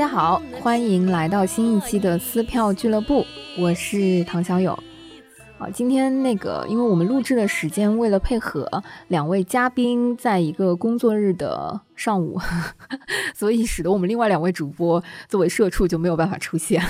[0.00, 3.22] 大家好，欢迎来到新一期的撕票俱乐部，
[3.58, 4.72] 我是唐小友。
[5.58, 12.40] 啊，今天那个，因为我们录制的时间为了配合两位嘉宾在一个工作日的上午，
[13.36, 16.82] 所以使得我们另外两位主播作为社畜就没有办法出现。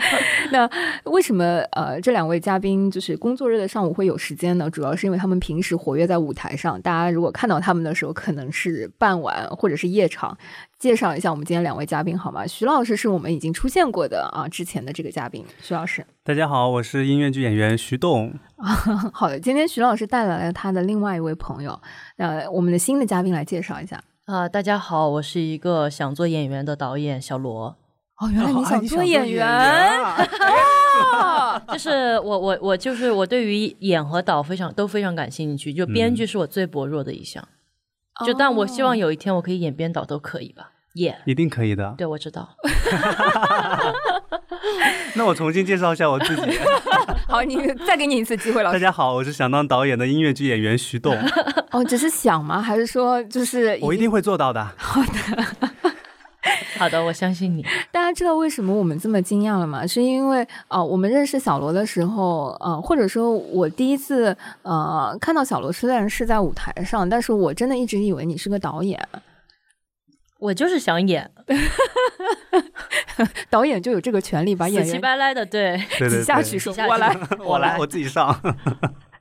[0.52, 0.68] 那
[1.04, 4.68] 为什么呃这两位嘉宾就是工作日的上午会有时间呢？
[4.70, 10.36] 主要是因为他们平时活跃在舞台上，大家如果看到他们的时候，可能是傍晚或者是夜场。
[10.78, 12.46] 介绍一下我们今天两位嘉宾好吗？
[12.46, 16.02] 徐老师是我们已经出现过的啊，之前的这个嘉宾，徐老师。
[16.24, 18.32] 大家好，我是音乐剧演员徐栋。
[19.12, 21.78] 好的，今天徐老师带来了他的另外一位朋友，
[22.16, 24.48] 那，我们的新的嘉宾来介绍一下啊。
[24.48, 27.76] 大家好，我是一个想做演员的导演小罗。
[28.20, 29.98] 哦，原来你想做演员，
[31.72, 37.42] 就是我我我就是我对于演和导非常都非常感兴趣，就编剧是我最薄弱的一项。
[38.26, 41.94] 就但我希望有一天我可以演编导都可以吧，演一定可以的。
[41.96, 42.50] 对，我知道。
[45.16, 46.42] 那我重新介绍一下我自己。
[47.26, 48.78] 好，你再给你一次机会，老师。
[48.78, 51.16] 大家好，我是想当导演的音乐剧演员徐栋。
[51.70, 52.60] 哦，只是想吗？
[52.60, 54.62] 还是说就是我一定会做到的。
[54.76, 55.69] 好的。
[56.80, 57.62] 好的，我相信你。
[57.92, 59.86] 大家知道为什么我们这么惊讶了吗？
[59.86, 68.98] 是因为啊，我们认识小罗的时候，呃，或者说我第一次呃看到小罗，虽然是在舞台上，但是我真的一直以为你是个导演。
[70.38, 71.30] 我就是想演，
[73.50, 78.34] 导演就有这个权利把演员死乞白赖的对挤 下去，说我来，我来，我自己上。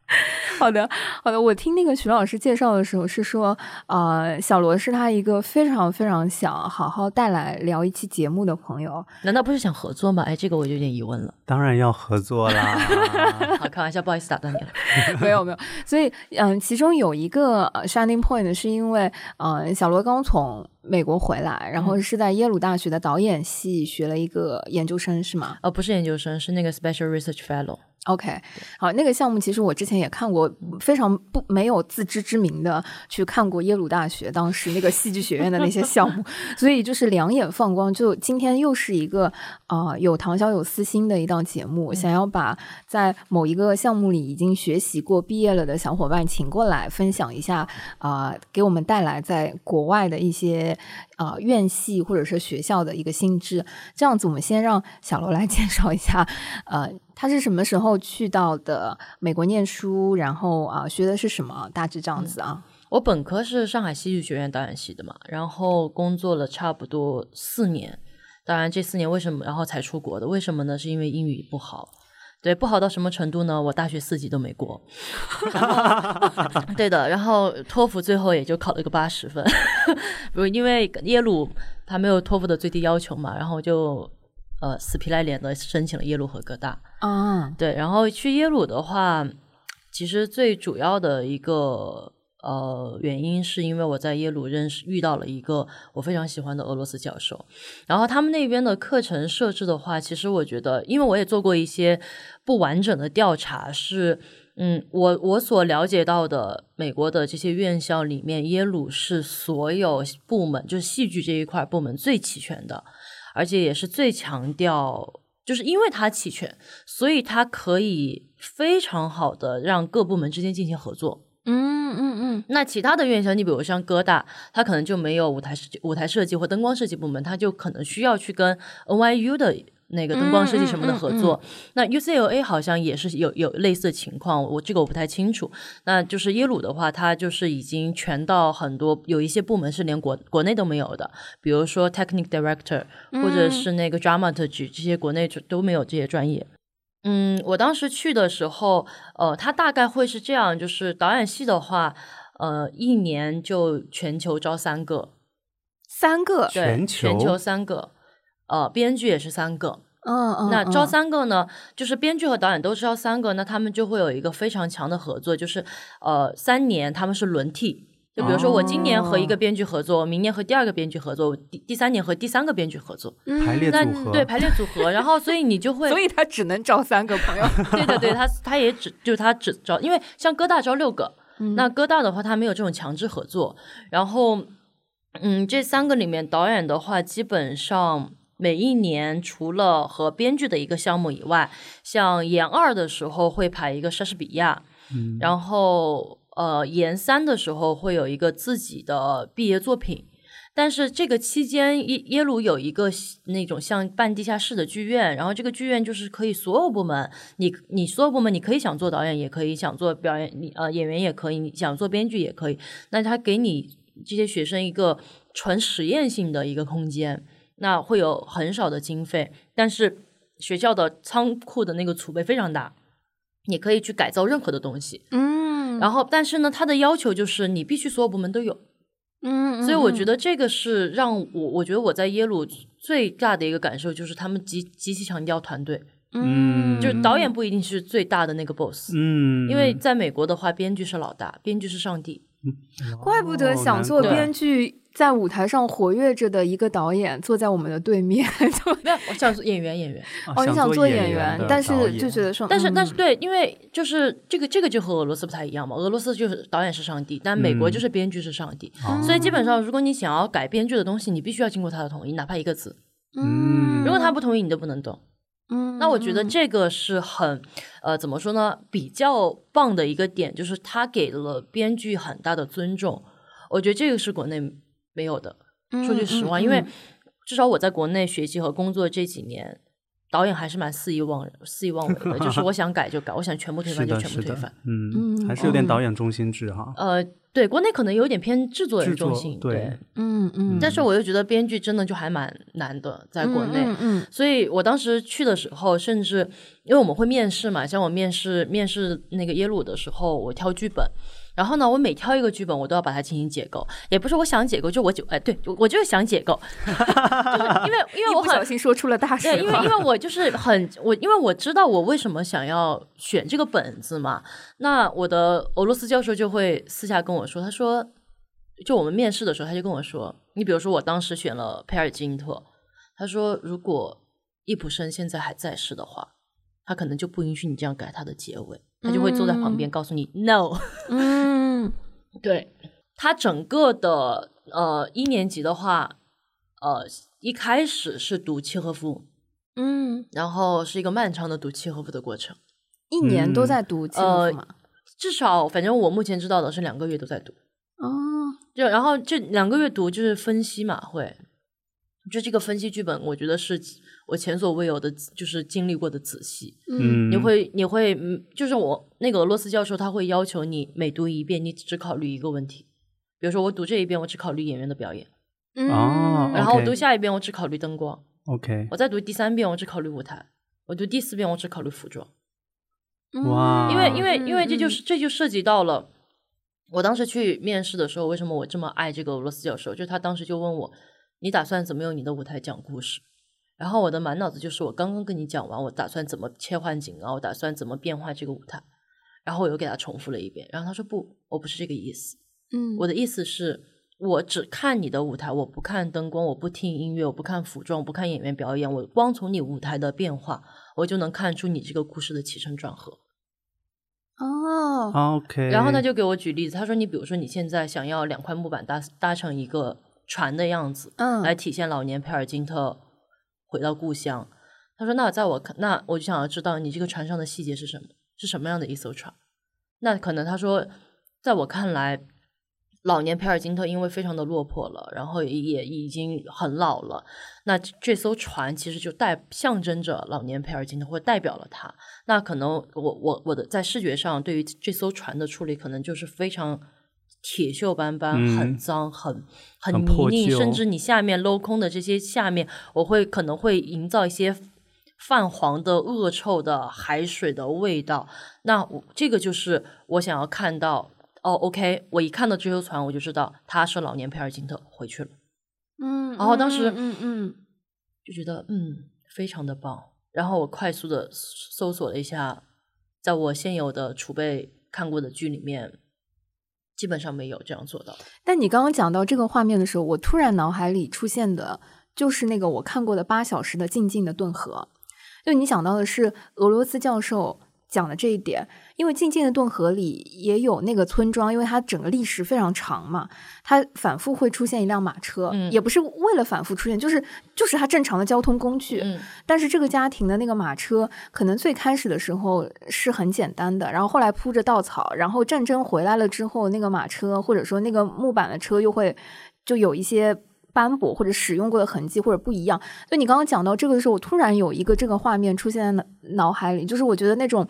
[0.59, 0.89] 好的，
[1.23, 1.39] 好的。
[1.39, 9.05] 我听那个徐老师介绍的时候是说，呃，小罗是他一个非常非常想好好带来聊一期节目的朋友。
[9.21, 10.23] 难道不是想合作吗？
[10.23, 11.33] 哎，这个我就有点疑问了。
[11.45, 12.77] 当然要合作啦。
[13.59, 14.67] 好，开玩笑，不好意思打断你了。
[15.21, 15.57] 没有没有。
[15.85, 25.57] 所以，嗯，其中有一个 shining point 是因为，嗯，小罗刚从美国回来，然后是在耶鲁大学的导演系学了一个研究生，是吗？
[25.61, 27.77] 呃，不是研究生，是那个 special research fellow。
[28.09, 28.41] OK，
[28.79, 36.23] 好，那个项目其实我之前也看过，非常不没有自知之明的去看过耶鲁大学当时那个戏剧学院的那些项目，
[36.57, 37.93] 所以就是两眼放光。
[37.93, 39.31] 就今天又是一个
[39.67, 47.67] 啊有唐小有私心的一档节目，想要把在某一个项目里已经学习过、毕业了的小伙伴请过来分享一下
[47.99, 50.75] 啊，给我们带来在国外的一些
[51.19, 53.63] 啊院系或者是学校的一个性质。
[53.93, 56.27] 这样子，我们先让小罗来 介绍一下，
[56.65, 56.89] 呃。
[57.21, 60.15] 他是什么时候去到的美国念书？
[60.15, 61.69] 然后啊，学的是什么？
[61.73, 62.63] 大致这样子啊。
[62.91, 67.99] 我本科是上海戏剧学院导演系的嘛，然后工作了差不多四年。
[68.45, 70.29] 当然，这四年为什么然后才出国的？
[70.29, 70.77] 为什么呢？
[70.77, 71.89] 是因为英语不好。
[72.41, 73.61] 对，不好到什么程度呢？
[73.61, 74.81] 我大学四级都没过。
[76.77, 79.43] 对的，然后托福最后也就考了个八十分。
[80.33, 81.49] 不因为耶鲁
[81.85, 84.09] 它没有托福的最低要求嘛，然后就。
[84.61, 89.25] 呃，死皮赖脸的申请了耶鲁和哥大啊，对，然后去耶鲁的话，
[89.89, 92.11] 其实最主要的一个
[92.41, 97.45] 呃原因是因为我在耶鲁认识遇到了一个我非常喜欢的俄罗斯教授，
[97.87, 101.99] 然后他们那边的课程设置的话，其实我觉得，因为我也做过一些
[102.45, 104.19] 不完整的调查，是
[104.55, 112.83] 嗯，我我所了解到的美国的这些院校里面，耶鲁是所有部门就是戏剧这一块部门最齐全的。
[113.35, 121.25] 而且也是最强调，就是因为它齐全，所以它可以非常好的让各部门之间进行合作。
[121.49, 122.43] 嗯嗯嗯。
[122.47, 128.57] 那其他的院校，你比如像哥大，它可能就没有舞台设计、舞台设计或灯光设计部门，它就可能需要去跟
[128.87, 129.55] NYU 的。
[129.91, 131.41] 那个灯光设计什么的合作，
[131.73, 135.49] 那 UCLA 好像也是有有类似的情况，我这个我不太清楚。
[135.85, 141.09] 那就是耶鲁的话，它就是已经全到很多，有一些部门是连国国内都没有的，
[141.41, 146.45] 比如说 Technical Director 或者是那个 Dramaturgy 这些国内都没有这些专业。
[147.03, 148.85] 嗯，我当时去的时候，
[149.15, 151.95] 呃，他大概会是这样，就是导演系的话，
[152.39, 155.13] 呃，一年就全球招三个，
[155.87, 157.91] 三个，对，全球三个。
[158.47, 165.63] 呃，编剧也是三个，嗯嗯，那招三个呢，就是编剧和导演都是招三个，那他们就会有一个非常强的合作，就是
[166.01, 167.88] 呃，三年他们是轮替，
[168.19, 181.15] 就比如说我今年和一个编剧合作，明年和第二个编剧合作，第第三年和第三个编剧合作，排列组合，对排列组合，然后所以你就会，所以他只能招三个朋友， 对对对，他他也只就是他只招，因为像哥大招六个，
[181.55, 183.55] 那哥大的话他没有这种强制合作，
[183.89, 184.43] 然后
[185.21, 188.11] 嗯，这三个里面导演的话基本上。
[188.41, 191.51] 每一年除了和编剧的一个项目以外，
[191.83, 194.61] 像研二的时候会排一个莎士比亚，
[194.95, 200.05] 嗯，然后呃研三的时候会有一个自己的毕业作品。
[200.53, 202.89] 但是这个期间，耶耶鲁有一个
[203.25, 212.57] 那种像半地下室的剧院，然后这个剧院就是可以所有部门，你你所有部门，你可以想做导演，也可以想做表演，你呃演员也可以，你想做编剧也可以。
[212.89, 213.69] 那他给你
[214.05, 214.97] 这些学生一个
[215.33, 217.23] 纯实验性的一个空间，
[217.57, 219.99] 那会有很少的经费，但是
[220.39, 222.73] 学校的仓库的那个储备非常大，
[223.45, 225.05] 你可以去改造任何的东西。
[225.11, 225.48] 嗯，
[225.79, 228.59] 然后，但是呢，他的要求就是你必须所有部门都有。
[229.21, 232.47] 嗯，所以我觉得得这个是让我，我觉得我在耶鲁
[232.77, 235.81] 最大的一个感受就是他们极极其强调团队，
[236.13, 242.23] 嗯就是导演不一定是最大的那个 boss，、嗯，因为在美国的话，编剧是老大，编剧是上帝。
[243.01, 250.03] 怪不得哦想做编剧，在舞台上活跃着的一个导演坐在我们的对面，就没有，我想做演员演员，
[250.35, 262.75] 哦，你想做演员，但是就觉得说，但是但嗯是对，因为就是这个这个就和俄罗斯不太一样嘛，俄罗斯就是导演是上帝，但美国嗯就是编剧是上帝，哦所以基本上如果你想要改编剧的东西，你必须要经过他的同意，哪怕一个字，
[263.15, 264.99] 嗯如果他不同意，你都不能动。
[265.49, 267.41] 嗯，那我觉得嗯这个是很，
[267.83, 268.59] 呃，怎么说呢？
[268.69, 273.01] 比较棒的一个点，就是他给了编剧很大的尊重。
[273.51, 274.39] 我觉得这个是国内
[274.99, 275.33] 没有的。
[275.85, 276.61] 说句实话，因为
[277.25, 279.59] 至少我在国内学习和工作这几年，
[280.11, 286.73] 导演还是蛮肆意妄肆意妄为的，就是我想改就改，我想全部推翻就全部推翻。，嗯，嗯还是有点嗯导演中心制哈。
[286.75, 287.01] 呃，
[287.31, 293.63] 对，国内可能有点偏制作人中心，对嗯嗯，但是我又觉得编剧真的就还蛮难的，在国内。
[293.63, 296.27] 嗯嗯所以我当时去的时候，甚至
[296.63, 300.83] 因为我们会面试嘛，像我面试面试那个耶鲁的时候，我挑剧本，
[301.39, 306.37] 然后呢，我每挑一个剧本，我都要把它进行解构，也不是我想解构，就我就哎，对我我就是想解构，
[306.67, 306.81] 就是
[307.65, 314.21] 因为因为我很小心说出了大事对，因为因为我就是很我，因为我知道我为什么想要选这个本子嘛。
[314.57, 317.89] 那我的俄罗斯教授就会私下跟我说，他说，
[318.65, 322.43] 就我们面试的时候，他就跟我说，你比如说我当时选了佩尔金特，
[322.97, 324.01] 他说如果
[324.43, 326.15] 易卜生现在还在世的话，
[326.65, 330.57] 他可能就不允许你这样改他的结尾，他就会坐在旁边告诉你、no。
[330.89, 331.73] 嗯。
[332.21, 332.53] 对
[332.95, 335.97] 他整个的呃一年级的话，
[336.61, 336.85] 呃
[337.19, 339.05] 一开始是读契诃夫。
[339.55, 342.35] 嗯，然后是一个漫长的读契诃夫的过程，
[342.89, 343.47] 一年都嗯。
[343.47, 344.47] 在读契诃呃夫嘛，
[344.97, 347.33] 至少反正我目前知道的是两个月都在读，
[347.77, 347.89] 哦，
[348.55, 351.15] 就然后这两个月读就是分析嘛，会，
[352.09, 353.61] 就这个分析剧本，我觉得是
[354.07, 356.57] 我前所未有的，就是经历过的仔细。
[356.71, 362.65] 嗯，你会你会嗯，就是我那个俄罗斯教授他会要求你每读一遍，你只考虑一个问题，
[363.19, 365.07] 比如说我读这一遍，我只考虑演员的表演，
[365.55, 370.27] 嗯哦然后我读下一遍，我只考虑灯光，OK，我再读第三遍，我只考虑舞台，
[370.67, 372.07] 我读第四遍，我只考虑服装。
[373.25, 375.89] 哇因为因为因为这就嗯是这就涉及到了，
[376.73, 379.73] 我当时去面试的时候，为什么我这么爱这个俄罗斯教授？
[379.73, 380.71] 就他当时就问我，
[381.19, 383.01] 你打算怎么用你的舞台讲故事？
[383.57, 388.63] 然后我的满脑子就是我刚刚跟你讲完，我打算怎么切换景啊，我打算怎么变化这个舞台。
[389.23, 392.17] 然后我又给他重复了一遍，然后他说不，我不是这个意思，
[392.51, 393.65] 嗯我的意思是。
[393.99, 400.41] 我只看你的舞台，我不看灯光，我不听音乐，我不看服装，我不看演员表演，我光从你舞台的变化，
[400.77, 402.99] 我就能看出你这个故事的起承转合。
[404.19, 412.81] 哦，OK，然后他就给我举例子，他说：“你比如说你现在想要两块木板搭搭成一个船的样子，嗯来体现老年佩尔金特
[413.47, 414.27] 回到故乡。”
[414.75, 417.87] 他说：“那在我看，那我就想要知道你这个船上的细节是什么，
[418.17, 419.13] 是什么样的一艘船？
[419.79, 420.65] 那可能他说，
[421.21, 422.01] 在我看来，
[422.83, 427.05] 老年佩尔金特因为非常的落魄了，然后也也已经很老了。
[427.43, 431.75] 那这艘船其实就代象征着老年佩尔金特，或代表了他。
[432.05, 436.57] 那可能我我我的在视觉上对于这艘船的处理，可能就是非常
[437.21, 439.23] 铁锈斑斑、嗯很脏、很
[439.59, 444.35] 很很泥泞，破旧甚至你下面镂空的这些下面，我会可能会营造一些
[444.97, 448.07] 泛黄的、恶臭的海水的味道。
[448.43, 450.91] 那我这个就是我想要看到。
[451.21, 455.09] 哦，OK，我一看到这艘船，我就知道他是老年佩尔金特回去了。
[455.83, 457.35] 嗯，然后当时嗯嗯
[458.05, 459.83] 就觉得嗯非常的棒。
[460.13, 462.43] 然后我快速的搜索了一下，
[463.01, 465.79] 在我现有的储备看过的剧里面，
[466.79, 467.93] 基本上没有这样做到。
[468.23, 471.59] 但你刚刚讲到这个画面的时候，我突然脑海里出现的
[471.93, 474.69] 就是那个我看过的八小时的静静的顿河。
[475.25, 478.47] 就你想到的是俄罗斯教授讲的这一点，
[478.77, 483.07] 因为静静的顿河里也有那个村庄，因为它整个历史非常长嘛，
[483.43, 487.03] 它反复会出现一辆马车，嗯也不是为了反复出现，就是
[487.35, 488.81] 就是它正常的交通工具。
[488.83, 498.95] 嗯但是这个家庭的那个马车，可能最开始的时候是很简单的，然后后来铺着稻草，然后战争回来了之后，那个马车或者说那个木板的车又会
[499.45, 500.15] 就有一些
[500.53, 502.59] 斑驳或者使用过的痕迹或者不一样。
[502.89, 505.83] 就你刚刚讲到这个的时候，我突然有一个这个画面出现在脑
[506.15, 507.47] 脑海里，就是我觉得那种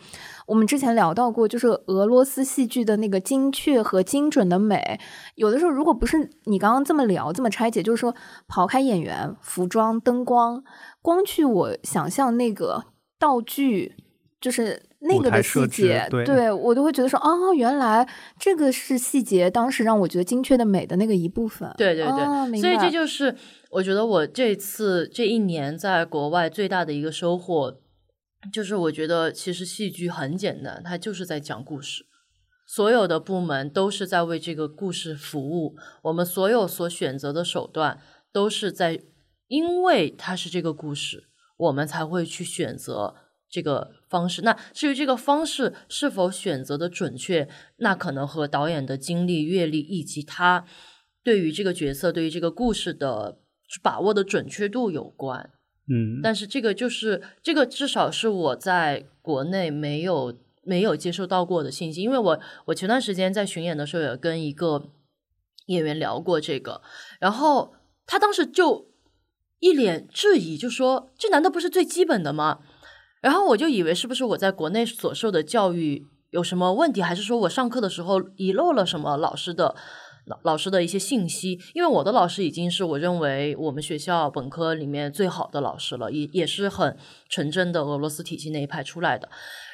[0.48, 5.00] 我们之前聊到过，就是俄罗斯戏剧的那个精确和精准的美，
[5.36, 8.16] 有的时候如果不是你刚刚这么聊这么拆解，就是说
[8.48, 10.64] 刨开演员、服装、灯光，
[11.02, 12.84] 光去我想象那个
[13.18, 13.96] 道具，
[14.42, 14.89] 就是。
[15.02, 21.74] 那个的细节，对我都会觉得说，哦，原来这个是细节，当时让我觉得精确的美的那个一部分。
[21.78, 23.34] 对对对，所以这就是
[23.72, 27.80] 我觉得我这次这一年在国外最大的一个收获，
[28.52, 32.06] 就是我觉得其实戏剧很简单，它就是在讲故事，
[32.68, 38.00] 所有的部门都是在为这个故事服务，我们所有所选择的手段
[38.34, 39.00] 都是在，
[39.48, 43.16] 因为它是这个故事，我们才会去选择。
[43.52, 47.48] 这个方式，那至于这个方式是否选择的准确，
[47.78, 50.66] 那可能和导演的经历、阅历以及他
[51.24, 53.38] 对于这个角色、对于这个故事的
[53.84, 55.52] 把握的准确度有关。
[55.88, 64.90] 嗯，但是这个就是这个，至少是我在国内没有没有接受到过的信息，因为我我前段时间在巡演的时候也跟一个
[65.68, 66.82] 演员聊过这个，
[67.20, 67.74] 然后
[68.06, 68.92] 他当时就
[69.60, 72.60] 一脸质疑，就说：“这难道不是最基本的吗？”
[73.22, 79.76] 然后我就以为是不是我在国内所受的教育有什么问题，还是说我上课的时候遗漏了什么老师的
[80.26, 81.60] 老老师的一些信息？
[81.74, 86.96] 因为我的老师已经是我认为我们学校本科里面最好的老师了，也也是很
[87.28, 89.28] 纯正的俄罗斯体系那一派出来的。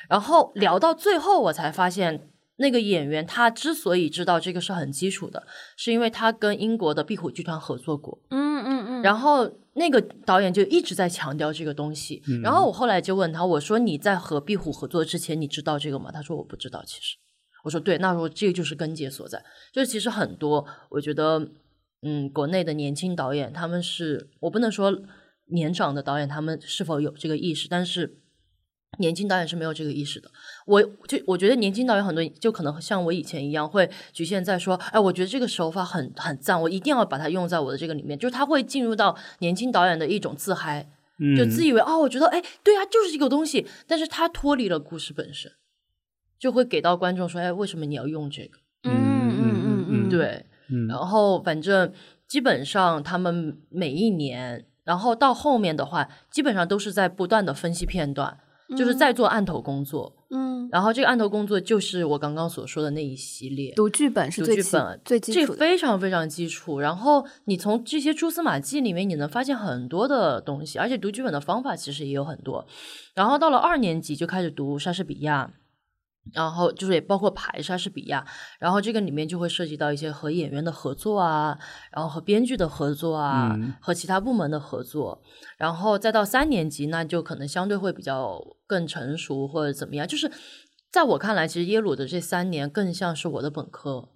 [0.10, 5.44] 然后聊到最后，我才发现那个演员他之所以知道这个是很基础的，
[5.78, 8.20] 是因为他跟英国的壁虎剧团合作过。
[8.32, 9.02] 嗯嗯嗯。
[9.04, 9.52] 然后。
[9.76, 16.12] 那个导演就一直在强调这个东西，然后我后来就问他，我说你在和壁虎合作之前，你知道这个吗？
[16.12, 16.84] 他说我不知道。
[16.86, 17.18] 其实
[17.64, 21.48] 我说对，那说这个就是根结所在，就是其实很多，我觉得，
[22.02, 25.02] 嗯，国内的年轻导演，他们是我不能说
[25.48, 28.22] 年长的导演他们是否有这个意识，但是。
[28.98, 30.30] 年轻导演是没有这个意识的，
[30.66, 40.90] 我就我觉得年轻导演很多就可能像我以前一样，会局限在说，哎，我觉得这个手法很很赞，我一定要把它用在我的这个里面，就是他会进入到年轻导演的一种自嗨，
[41.38, 45.52] 就自以为哦，我觉得哎，对啊，就是这个东西，但是他脱离了故事本身，
[46.40, 48.60] 就会给到观众说，哎，为什么你要用这个？
[48.84, 50.46] 嗯嗯嗯嗯，对，
[50.88, 51.92] 然后反正
[52.28, 58.40] 基本上他们每一年，然后到后面的话，基本上都是在不断的分析片段。
[58.76, 66.80] 就是在做案头工作，嗯，然后这个案头工作就是我刚刚所说的那一系列读剧本是最剧本最基础，这非常非常基础。
[66.80, 72.66] 然后你从这些蛛丝马迹里面，你能发现很多的东西，而且读剧本的方法其实也有很多。
[73.14, 75.52] 然后到了二年级就开始读莎士比亚。
[76.34, 78.26] 然后就是也包括排莎士比亚，
[78.60, 81.58] 然后这个里面就会涉及到一些和演员的合作啊，
[81.92, 85.22] 然后和编剧的合作啊，和其他部门的合作，
[85.58, 90.08] 然后再到三年级，那就可能相对会比较更成熟或者怎么样。
[90.08, 90.32] 就是
[90.92, 94.10] 在我看来，其实耶鲁的这三年更像是我的本科。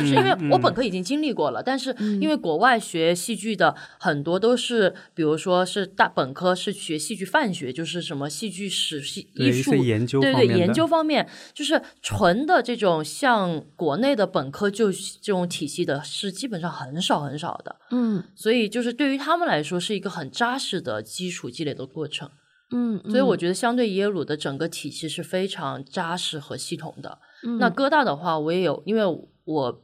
[0.00, 17.76] 是因为我本科已经经历过了，但是因为国外学戏剧的很多都是，比如说是大本科是学戏剧范学，就是什么戏剧史、戏艺术研究，对对，研究方面就是纯的这种像国内的本科就这种体系的，是基本上很少很少的。
[17.90, 22.30] 嗯，所以就是对于他们来说是一个很扎实的基础积累的过程。
[22.70, 27.18] 嗯，所以我觉得相对耶鲁的整个体系是非常扎实和系统的。
[27.58, 29.02] 那哥大的话，我也有，因为
[29.44, 29.82] 我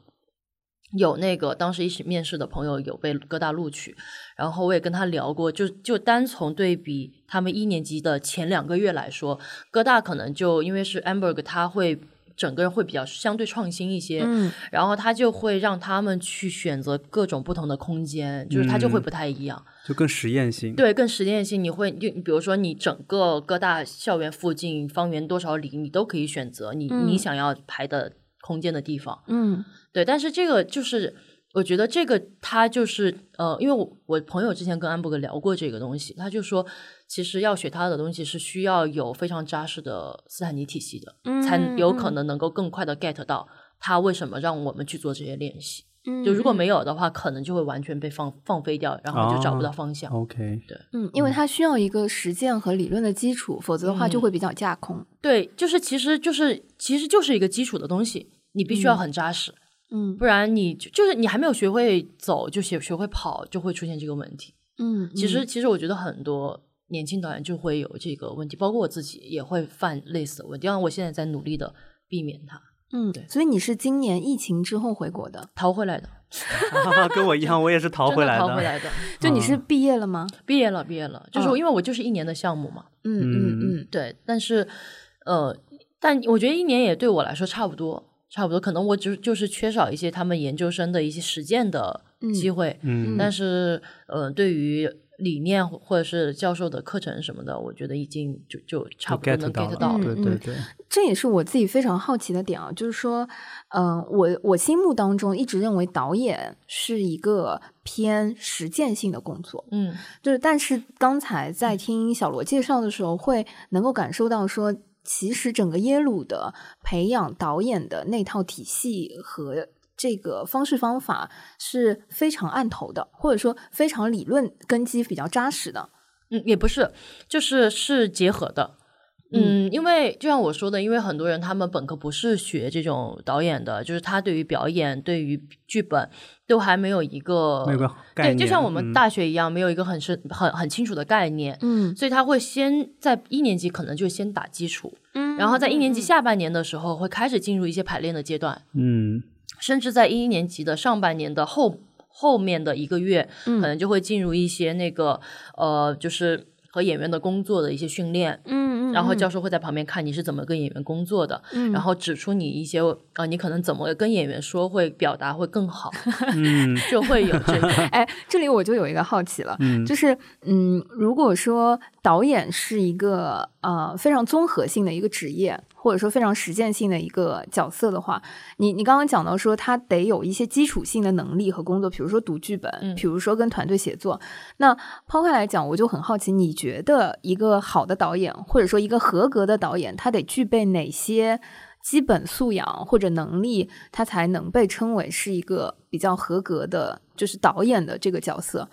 [0.97, 3.97] 有那个当时一起面试的朋友有被哥大录取，
[4.37, 9.39] 然后我也跟他聊过，就就单从对比他们一年级的前两个月来说，
[9.71, 12.01] 哥大可能就因为是 Amberg，他会
[12.37, 19.65] 整个人会比较相对创新一些，嗯，然后他就会让他们去选择各种不同的空间，就是他就会不太一样。
[19.87, 21.63] 就更实验性，对，更实验性。
[21.63, 29.23] 你会就你比如说，你整个各大校园附近方圆多少里，你都可以选择你你想要排的空间的地方。
[29.29, 30.05] 嗯，对。
[30.05, 31.15] 但是这个就是，
[31.53, 36.65] 我觉得这个他就是呃，因为我我朋友之前跟安博格聊过这个东西，他就说，
[37.07, 43.47] 其实要学他的东西是需要有非常扎实的斯坦尼体系的，才有可能能够更快的 get 到
[43.79, 45.85] 他为什么让我们去做这些练习。
[46.23, 50.13] 就如果没有的话，可能就会完全被放放飞掉，然后就找不到方向。
[50.13, 55.03] OK，对，嗯，因为他需要一个实践和理论的基础，否则的话就会比较架空。
[55.23, 59.55] 对，就是其实就是其实就是一个基础的东西，你必须要很扎实，
[59.91, 64.53] 嗯，不然你就是你还没有学会走，就学学会跑，就会出现这个问题。
[64.77, 71.75] 嗯，其实其实我觉得很多年轻导演就会有这个问题，包括我自己也会犯类似的问题，但我现在在努力的
[72.09, 72.61] 避免它。
[72.93, 76.09] 嗯，对所以你是今年疫情之后回国的，逃回来的，
[77.13, 78.47] 跟我一样，我也是逃回来的。
[78.47, 78.89] 逃回来的，
[79.19, 80.27] 就你是毕业了吗？
[80.47, 84.69] 毕业了，毕业了，就是因为我就是一年的项目嘛，嗯嗯嗯对，但是
[85.27, 85.57] 呃，
[85.99, 94.89] 但我觉得一年也对我来说差不多，差不多，可能我只就是缺少一些他们研究生的一些实践的机会，嗯但是呃，对于
[95.19, 100.05] 理念或者是教授的课程什么的，我觉得已经就就差不多能到 get，到了。
[100.05, 100.55] 对对对，
[100.89, 103.29] 这也是我自己非常好奇的点啊，就是说，
[103.69, 125.91] 嗯、我我心目当中一直认为导演是一个偏实践性的工作，嗯就是但是刚才在听小罗介绍的时候，会能够感受到说，其实整个耶鲁的培养导演的那套体系和这个方式方法是非常按头的，或者说非常理论根基比较扎实的。
[126.31, 126.93] 嗯，也不是，
[127.29, 128.77] 就是是结合的。
[129.37, 136.09] 嗯，因为就像我说的，因为很多人他们本科不是学这种导演的，就是他对于表演、对于剧本
[136.47, 141.59] 都还没有一个没有个概对，念，就像我们嗯大学一样，没有一个很深、很很清楚的概念。
[141.63, 149.21] 嗯所以他会先在一年级可能就先打基础，嗯然后在一年级下半年的时候会开始进入一些排练的阶段，嗯
[149.65, 151.79] 甚至在一年级的上半年的后
[152.09, 155.19] 后面的一个月，嗯可能就会进入一些那个
[155.57, 158.39] 呃，就是和演员的工作的一些训练。
[158.45, 162.81] 嗯嗯，然后教授会在旁边看你是怎么跟演员工作的，嗯然后指出你一些
[163.15, 165.91] 呃，你可能怎么跟演员说会表达会更好，
[166.37, 167.69] 嗯就会有这个。
[167.91, 178.23] 哎，这里我就有一个好奇了，嗯，就是嗯，如果说导演是一个呃非常综合性的一个职业，或者说非常实践性的一个角色的话，
[178.57, 184.19] 你你刚刚讲到说他得有一些基础性的能力和工作，比如说读剧本，嗯比如说跟团队协作。
[184.57, 184.75] 那
[185.07, 191.39] 抛开来讲，我就很好奇，你觉得一个好的导演，或者说一个合格的导演，他得具备哪些？
[191.85, 198.67] 基本素养或者能力，他才能被称为是一个比较合格的，就是导演的这个角色。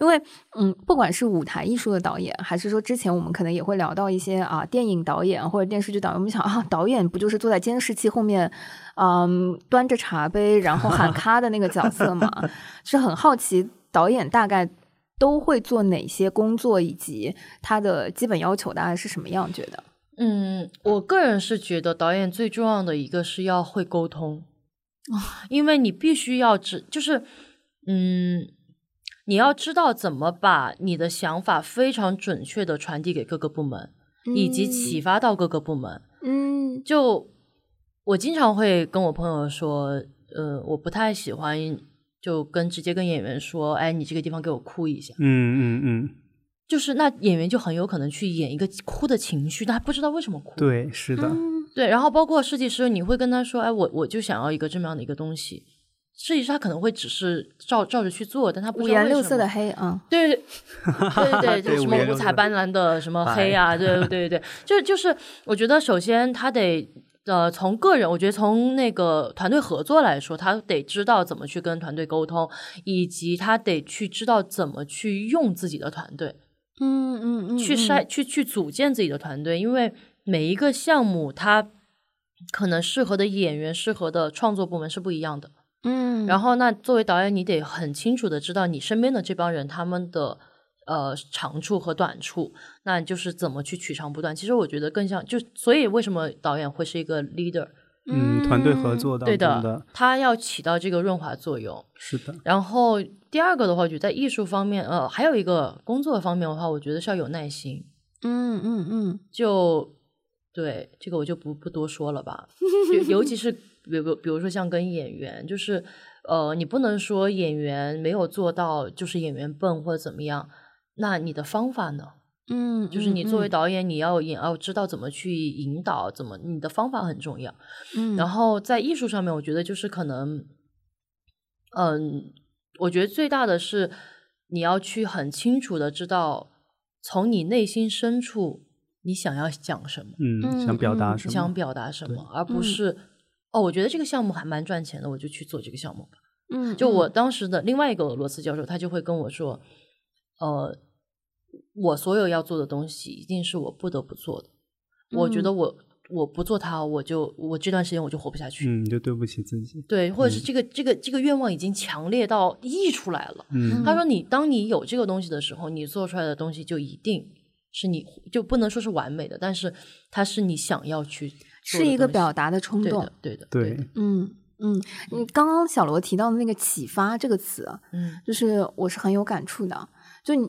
[0.00, 0.20] 因为，
[0.58, 8.50] 嗯，不管是舞台艺术的导演，还是说之前我们可能也会聊到一些啊电影导演或者电视剧导演，我们想啊，导演不就是坐在监视器后面，
[8.96, 12.30] 嗯，端着茶杯然后喊 咔的那个角色嘛？
[12.84, 14.68] 是很好奇导演大概
[15.18, 19.52] 都会做哪些工作，以及他的基本要求大概是什么样？
[19.52, 19.84] 觉得？
[20.16, 24.44] 嗯，我个人是觉得导演最重要的一个是要会沟通，
[25.48, 27.24] 因为你必须要知，就是
[27.86, 28.46] 嗯，
[29.26, 33.90] 你要知道怎么把你的想法非常准确的传递给各个部门，
[34.34, 36.02] 以及启发到各个部门。
[36.22, 37.30] 嗯就
[38.04, 40.02] 我经常会跟我朋友说，
[40.34, 41.78] 呃，我不太喜欢
[42.20, 45.14] 就跟直接跟演员说，哎，你这个地方给我哭一下。
[45.18, 46.10] 嗯嗯嗯，
[46.68, 50.54] 就是那演员就很有可能去演一个哭的情绪，但他不知道为什么哭。
[50.56, 51.30] 对，是的，
[51.74, 55.64] 对，然后包括设计师，你会跟他说，哎，我我就想要一个这么样的一个东西。
[56.16, 59.48] 设计师他可能会只是照照着去做，但他不五知道为什么颜六色的。
[59.48, 66.88] 黑啊，对 对对对，就什么五彩斑斓的什么黑啊，对对对对，就就是我觉得首先他得
[67.26, 72.48] 呃从个人，我觉得从那个团队合作来说，他得知道怎么去跟团队沟通，
[72.84, 76.36] 以及他得去知道怎么去用自己的团队。
[76.80, 79.92] 嗯嗯嗯，去筛、去去组建自己的团队，因为
[80.24, 81.68] 每一个项目它
[82.50, 85.50] 可能适合的演员、适合的创作部门是不一样的。
[85.84, 90.38] 嗯，然后，那作为导演，你得很清楚的知道你身边的这帮人他们的
[90.86, 92.52] 呃长处和短处，
[92.84, 94.34] 那就是怎么去取长补短。
[94.34, 97.68] 其实我觉得更像，就所以为什么导演会是一个 leader？
[98.06, 101.82] 嗯，团队合作的对中的，他要起到这个润滑作用。
[101.94, 107.86] 是的，然后第二个的话，我觉得在艺术方面，呃，还有一个工作方面的话，我觉得是要有耐心。
[108.22, 109.96] 嗯嗯嗯就
[110.52, 112.46] 对这个我就不不多说了吧，
[112.92, 115.84] 尤尤其是比如比如说像跟演员，就是
[116.28, 120.48] 呃，你不能说演员没有做到，就是演员笨或者怎么样，
[120.96, 122.04] 那你的方法呢？
[122.50, 127.54] 嗯，就是你作为嗯导演，你要演要知道怎么去引导，怎么你的方法很重要。
[127.96, 130.44] 嗯，然后在艺术上面，我觉得就是可能，
[131.74, 132.32] 嗯，
[132.80, 133.90] 我觉得最大的是
[134.48, 136.50] 你要去很清楚的知道，
[137.00, 138.66] 从你内心深处
[139.02, 141.32] 你想要讲什么，嗯，想表达嗯什么？
[141.32, 142.96] 想表达什么，而不嗯是、
[143.54, 146.18] 哦，我觉得这个项目还蛮赚钱的，我就去做这个项目吧。
[146.52, 149.60] 嗯，就我嗯当时的另外一个俄罗斯教授，他就会跟我说，
[150.40, 150.76] 呃，
[151.74, 154.50] 我所有要做的东西一定是我不得不做的。
[155.12, 155.78] 我觉得嗯我
[156.10, 158.68] 我不做它，我就我这段时间我就活不下去。
[158.68, 159.80] 嗯，就对不起自己。
[159.82, 163.46] 对，或者是这个、这个这个愿望已经强烈到溢出来了。
[163.50, 167.30] 嗯他说你当你有这个东西的时候，你做出来的东西就一定
[167.72, 169.72] 是你就不能说是完美的，但是
[170.10, 171.32] 它是你想要去
[171.64, 178.20] 是一个表达的冲动对的，，对的，对，嗯嗯，你刚刚小罗提到的那个启发这个词啊，嗯。
[178.24, 179.88] 就是我是很有感触的。
[180.22, 180.48] 就你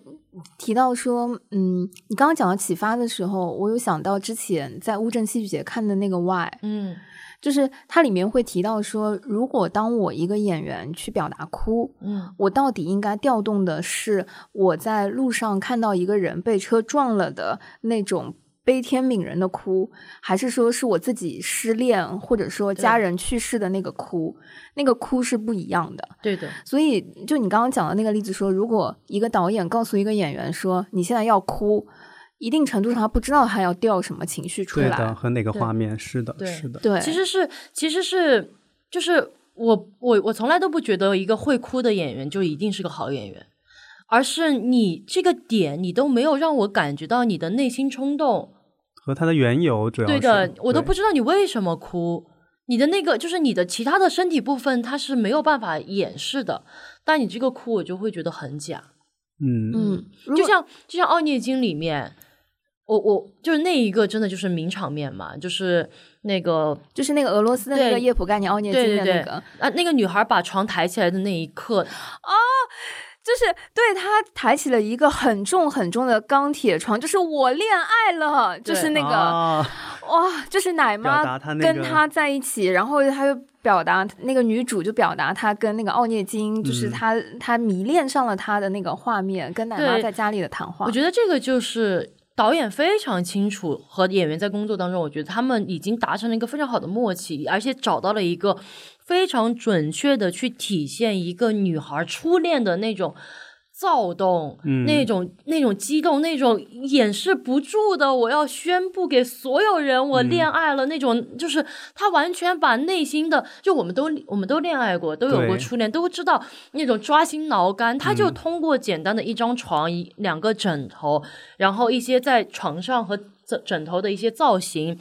[0.58, 6.96] 提到说，嗯，你刚刚讲到启发的时候，我有想到之前在乌镇戏剧节看的那个 Why，嗯。
[7.42, 12.34] 就是它里面会提到说，如果当我一个演员去表达哭，嗯。
[12.38, 24.36] 我到底应该调动的是我在路上看到一个人被车撞了的那种悲天悯人的哭，还是说是我自己失恋或者说家人去世的那个哭？
[24.74, 26.06] 那个哭是不一样的。
[26.22, 31.88] 对的，所以，就你刚刚讲的那个例子说，如果一个导演告诉一个演员说你现在要哭，
[32.40, 34.98] 一定程度上他不知道他要调什么情绪出来对来。
[34.98, 38.52] 的和哪个画面是的，对是的，对，其实是其实是
[38.90, 43.46] 就是我我我从来都不觉得一个会哭的演员就一定是个好演员，
[44.08, 48.55] 而是你这个点你都没有让我感觉到你的内心冲动，
[49.06, 52.26] 和它的缘由主要对的，我都不知道你为什么哭。
[52.68, 56.64] 你的那个就是你的其他的身体部分，它是没有办法掩饰的，
[57.04, 58.84] 但你这个哭，我就会觉得很假。
[59.40, 62.16] 嗯嗯，就像就像《奥涅金》里面，
[62.86, 65.88] 我我就是那一个真的就是名场面嘛，就是
[66.24, 71.86] 那个就是那个俄罗斯的那个叶普盖尼奥涅金对对对的那个，啊，那个女孩把床抬起来的那一刻，
[73.26, 79.68] 就是对他抬起了一个很重很重的钢铁床，就是我恋爱了，就是那个、啊
[80.08, 90.86] 哇，就是奶妈跟他在一起，然后他就表达那个女主就表达她跟那个奥涅金，就是嗯他他迷恋上了他的那个画面，跟奶妈在家里的谈话。
[90.86, 98.56] 我觉得这个就是导演非常清楚，和演员在工作当中，我觉得他们已经达成了一个非常好的默契，而且找到了一个
[99.06, 103.16] 非常准确的去体现一个女孩初恋的那种。
[103.78, 116.42] 躁动，嗯那种那种激动，那种掩饰不住的，我要宣布给所有人我恋爱了，那种就是他完全把内心的，就我们都我们都恋爱过，都有过初恋，都知道
[116.72, 121.22] 那种抓心挠肝，他就嗯通过简单的一张床、一两个枕头，
[121.58, 124.98] 然后一些在床上和枕枕头的一些造型。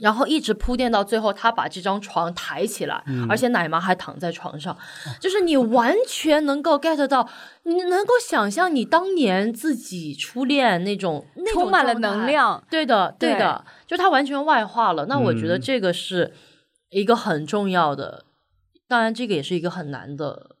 [0.00, 3.26] 然后一直铺垫到最后，他把这张床抬起来，嗯。
[3.28, 4.76] 而且奶妈还躺在床上，
[5.20, 7.28] 就是你完全能够 get 到，
[7.64, 13.38] 你能够想象你当年自己初恋那种那种充满了能量，对的，对对。
[13.40, 15.06] 的，就他完全外化了。
[15.06, 16.32] 那我觉得嗯这个是
[16.90, 18.24] 一个很重要的，
[18.86, 20.56] 当然这个也是一个很难的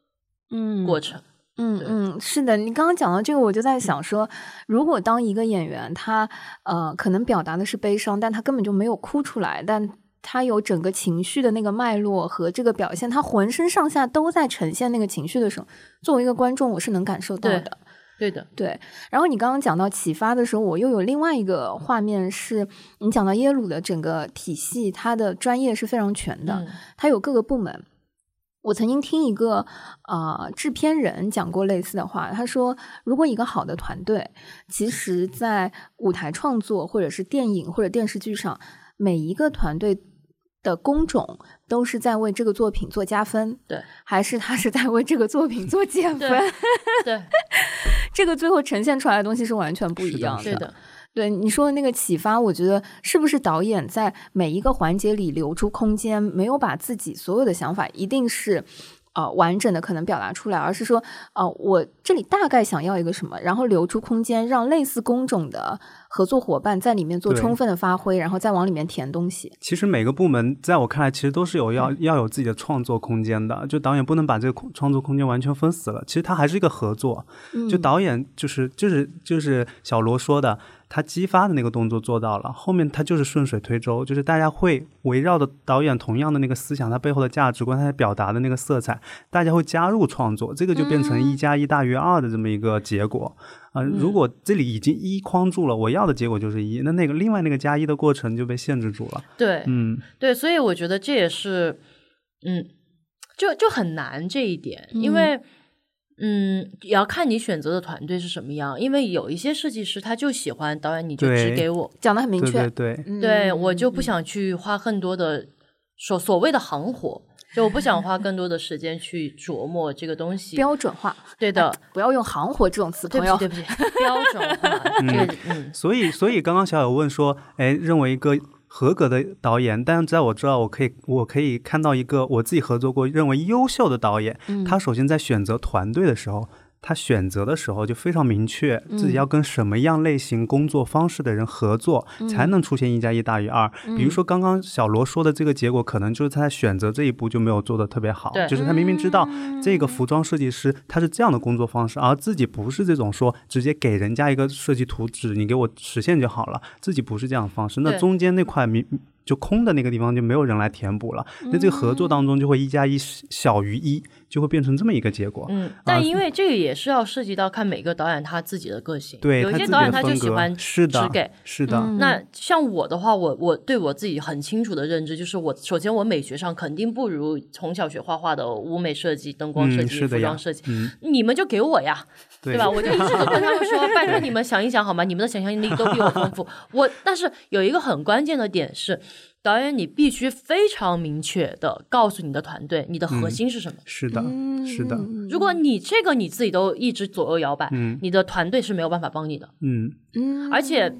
[0.50, 0.84] 嗯。
[0.84, 1.20] 过程。
[1.20, 1.24] 对
[1.60, 4.28] 嗯嗯，是的，你刚刚讲到这个，我就在想说，
[4.68, 6.28] 如果当一个演员他
[6.62, 9.90] 呃可能表达的是悲伤，但他根本就没有哭出来，但
[10.22, 15.66] 他有整个情绪的那个脉络和这个表现，他浑身上下都在呈现那个情绪的时候，
[16.00, 17.78] 作为一个观众，我是能感受到的。
[18.18, 22.66] 对的，对，然后你刚刚讲到启发的时候，我又有另外一个画面是，
[22.98, 26.66] 你讲到耶鲁的整个体系，它的专业是非常全的，嗯
[26.96, 27.84] 它有各个部门。
[28.62, 29.64] 我曾经听一个
[30.08, 34.30] 呃制片人讲过类似的话，他说，如果一个好的团队，
[34.68, 38.58] 其实在舞台创作或者是电影或者电视剧上，
[38.96, 40.02] 每一个团队
[40.62, 46.30] 的工种都是在为这个作品做加分，对，还是他是在为这个作品做减分？
[47.04, 47.22] 对
[48.12, 50.74] 这个最后呈现出来的东西是完全不一是的样的，
[51.14, 58.62] 对你说的那个启发，我觉得是不是导演在每一个环节里留出空间，没有把自己所有的想法一定是
[59.14, 69.52] 呃完整的可能表达出来，而是说呃我这里大概想要一个什么，然后留出空间，让类似工种的合作伙伴在里面做充分的发挥，然后再往里面填东西。
[69.60, 73.66] 其实每个部门在我看来，其实都是有要嗯要有自己的创作空间的。
[73.68, 77.26] 就导演不能把这个空创作空间完全封死了，其实它还是一个合作。
[77.54, 88.98] 嗯就导演就是就是就是小罗说的，他激发的那个动作做到了，后面他就是顺水推舟，就是大家会围绕着导演同样的那个思想，他背后的价值观，他表达的那个色彩，
[89.28, 93.36] 大家会加入创作，这个就变成一加一大于二的这么一个结果。
[93.72, 99.22] 啊、如果这里已经一框住了，我要的结果就是一，那那个另外那个加一的过程就被限制住了。
[99.36, 101.78] 对嗯，对，所以我觉得这也是，
[102.46, 102.64] 嗯，
[103.36, 105.34] 就就很难这一点，因为。
[105.34, 105.42] 嗯，
[106.82, 115.46] 也要看你选择的团队是什么样，因为有一些设计师他就喜欢导演，你就只给我，讲的很明对确，对对，嗯对我就不想去花更多的
[115.96, 117.22] 所所谓的行活，
[117.54, 120.56] 就我不想花更多的时间去琢磨这个东西。
[120.56, 123.36] 标准化，对的，不要用行活这种词，对朋友。
[123.36, 128.36] 不起对不起，标准化， 这个嗯，所以，所以刚刚小友问说，哎，认为一个
[128.68, 134.64] 合格的导演，但是在我知道，我可以，我可以看到一个我自己合作过认为优秀的导演，嗯。
[134.64, 136.48] 他首先在选择团队的时候，
[136.80, 143.70] 他选择的时候就非常明确，自己要跟什么样类型工作方式的人合作，才能出现一加一大于二。
[143.96, 149.28] 比如说刚刚小罗说的这个结果，可能就是他在选择这一步就没有做的特别好，就是他明明知道
[149.62, 157.80] 这个服装设计师他是这样的工作方式，而自己不是这种说直接给人家一个设计图纸，你给我实现就好了，自己不是这样的方式。
[157.80, 158.84] 那中间那块明。
[159.28, 164.02] 就空的那个地方就没有人来填补了，那这个合作当中就会一加一小于一。
[164.28, 165.46] 就会变成这么一个结果。
[165.48, 169.18] 嗯，但因为这个也是要涉及到看每个导演他自己的个性。
[169.20, 171.80] 对，有些导演他就喜欢是只给是的。
[171.98, 180.62] 那像我的话，我我对我自己很清楚的认知就是，我首先我美学上肯定不如从小学画画的舞美设计、灯光设计、服装设计。
[181.00, 182.04] 你们就给我呀，
[182.42, 182.68] 对吧？
[182.68, 185.04] 我就一直都跟他们说， 拜托你们想一想好吗？
[185.04, 186.46] 你们的想象力都比我丰富。
[186.72, 189.00] 我但是有一个很关键的点是。
[189.40, 193.78] 导演，你必须非常明确的告诉你的团队，你的核心是什么？
[193.84, 194.22] 是的，
[194.66, 194.98] 是的。
[195.30, 197.70] 如果你这个你自己都一直左右摇摆，
[198.02, 199.48] 你的团队是没有办法帮你的。
[199.60, 200.52] 嗯嗯。
[200.52, 200.92] 而且，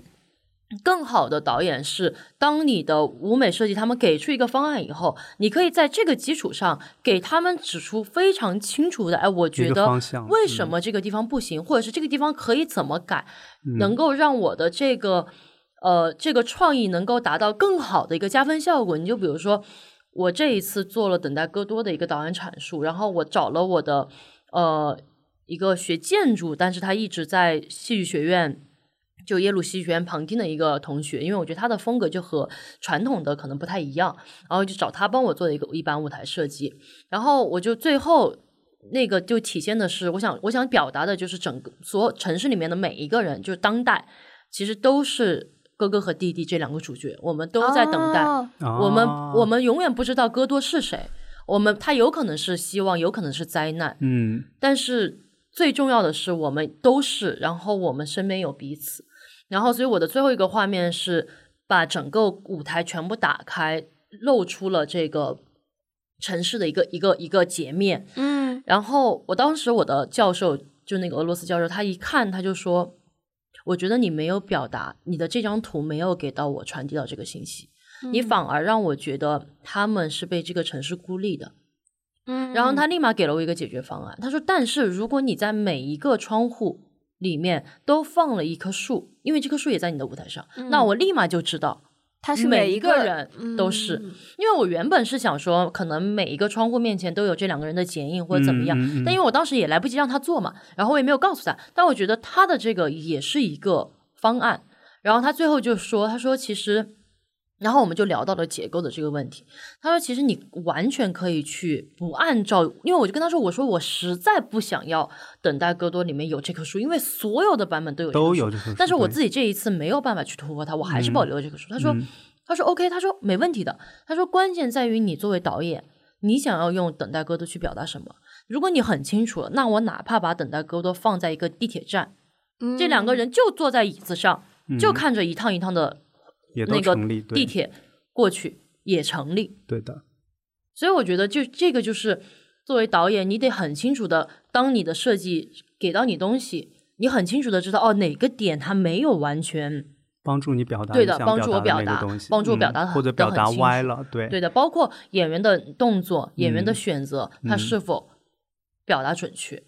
[0.84, 9.88] 更好的导演是，当你的舞美设计他们给出一个方案以后，你可以在这个基础上给他们指出非常清楚的，哎，我觉得
[10.28, 13.26] 为什么这个地方不行，或者是这个地方可以怎么改，
[13.78, 15.26] 能够让我的这个。
[15.80, 18.98] 呃，这个创意能够达到更好的一个加分效果。
[18.98, 19.62] 你就比如说，
[20.12, 24.08] 我这一次做了《等待戈多》的一个导演阐述，然后我找了我的
[24.50, 24.98] 呃
[25.46, 28.60] 一个学建筑，但是他一直在戏剧学院，
[29.24, 34.16] 就耶鲁戏剧学院旁听的一个同学，因为我觉得他的风格就和传统的可能不太一样，
[34.50, 36.74] 然后就找他帮我做的一个一版舞台设计。
[37.08, 38.34] 然后我就最后
[38.90, 44.08] 那个就体现的是，我想我想表达的就是整个所城市里面的每一个人，就是当代
[44.50, 45.52] 其实都是。
[45.78, 48.24] 哥哥和弟弟这两个主角，我们都在等待。
[48.66, 51.08] 我们我们永远不知道戈多是谁。
[51.46, 53.96] 我们他有可能是希望，有可能是灾难。
[54.00, 54.42] 嗯。
[54.58, 55.20] 但是
[55.52, 57.38] 最重要的是，我们都是。
[57.40, 59.04] 然后我们身边有彼此。
[59.46, 61.28] 然后，所以我的最后一个画面是
[61.68, 63.86] 把整个舞台全部打开，
[64.20, 65.38] 露出了这个
[66.18, 68.04] 城市的一个一个一个截面。
[68.16, 68.60] 嗯。
[68.66, 72.96] 然后我当时我的教授就那个俄罗斯教授，他一看他就说。
[73.68, 77.68] 我觉得你没有表达，你的这张图没有给到我传递到这个信息，
[78.12, 81.52] 你反而让我觉得他们是被这个城市孤立的。
[82.26, 86.80] 嗯，然后他立马给了我一个解决方案，他说：“但是如果你在每一个窗户
[87.18, 91.84] 里面都放了一棵树，因为这棵树也在你的舞台上，那我立马就知道。”
[92.20, 93.94] 他是每一个人都是，
[94.36, 104.62] 因为我原本是想说，可能每一个窗户面前都有这两个人的剪影或者怎么样，但因为我当时也来不及让他做嘛，然后我也没有告诉他，但我觉得他的这个也是一个方案，
[105.02, 106.94] 然后他最后就说，他说其实。
[107.58, 109.44] 然后我们就聊到了结构的这个问题。
[109.82, 115.10] 他说：“其实你完全可以去不按照，因为我就跟他说，我说我实在不想要
[115.42, 121.96] 等待戈多里面有这棵树，因为所有的版本都有都有这棵树，但是我自己这一次没有办法去突破它，我还是保留了这棵树。”他说
[122.46, 123.76] ：“他说 OK，他说没问题的。
[124.06, 125.82] 他说关键在于你作为导演，
[126.20, 128.14] 你想要用等待戈多去表达什么。
[128.46, 132.14] 如果你很清楚了，那我哪怕把等待戈多放在一个地铁站，
[132.78, 134.44] 这两个人就坐在椅子上，
[134.78, 136.02] 就看着一趟一趟的。”
[136.54, 136.94] 那个
[137.34, 137.70] 地铁
[138.12, 140.02] 过去也成立，对的。
[140.74, 142.22] 所以我觉得，就这个就是
[142.64, 149.86] 作为导演，你得很清楚的，当你的设计给到你东西，你很清楚的知道哦，哪个点它没有完全
[150.22, 154.48] 帮助你表达，对的，帮助我表达，帮助我表达或者表达歪了，对对的。
[154.50, 158.10] 包括演员的动作、演员的选择，他是否
[158.84, 159.64] 表达准确。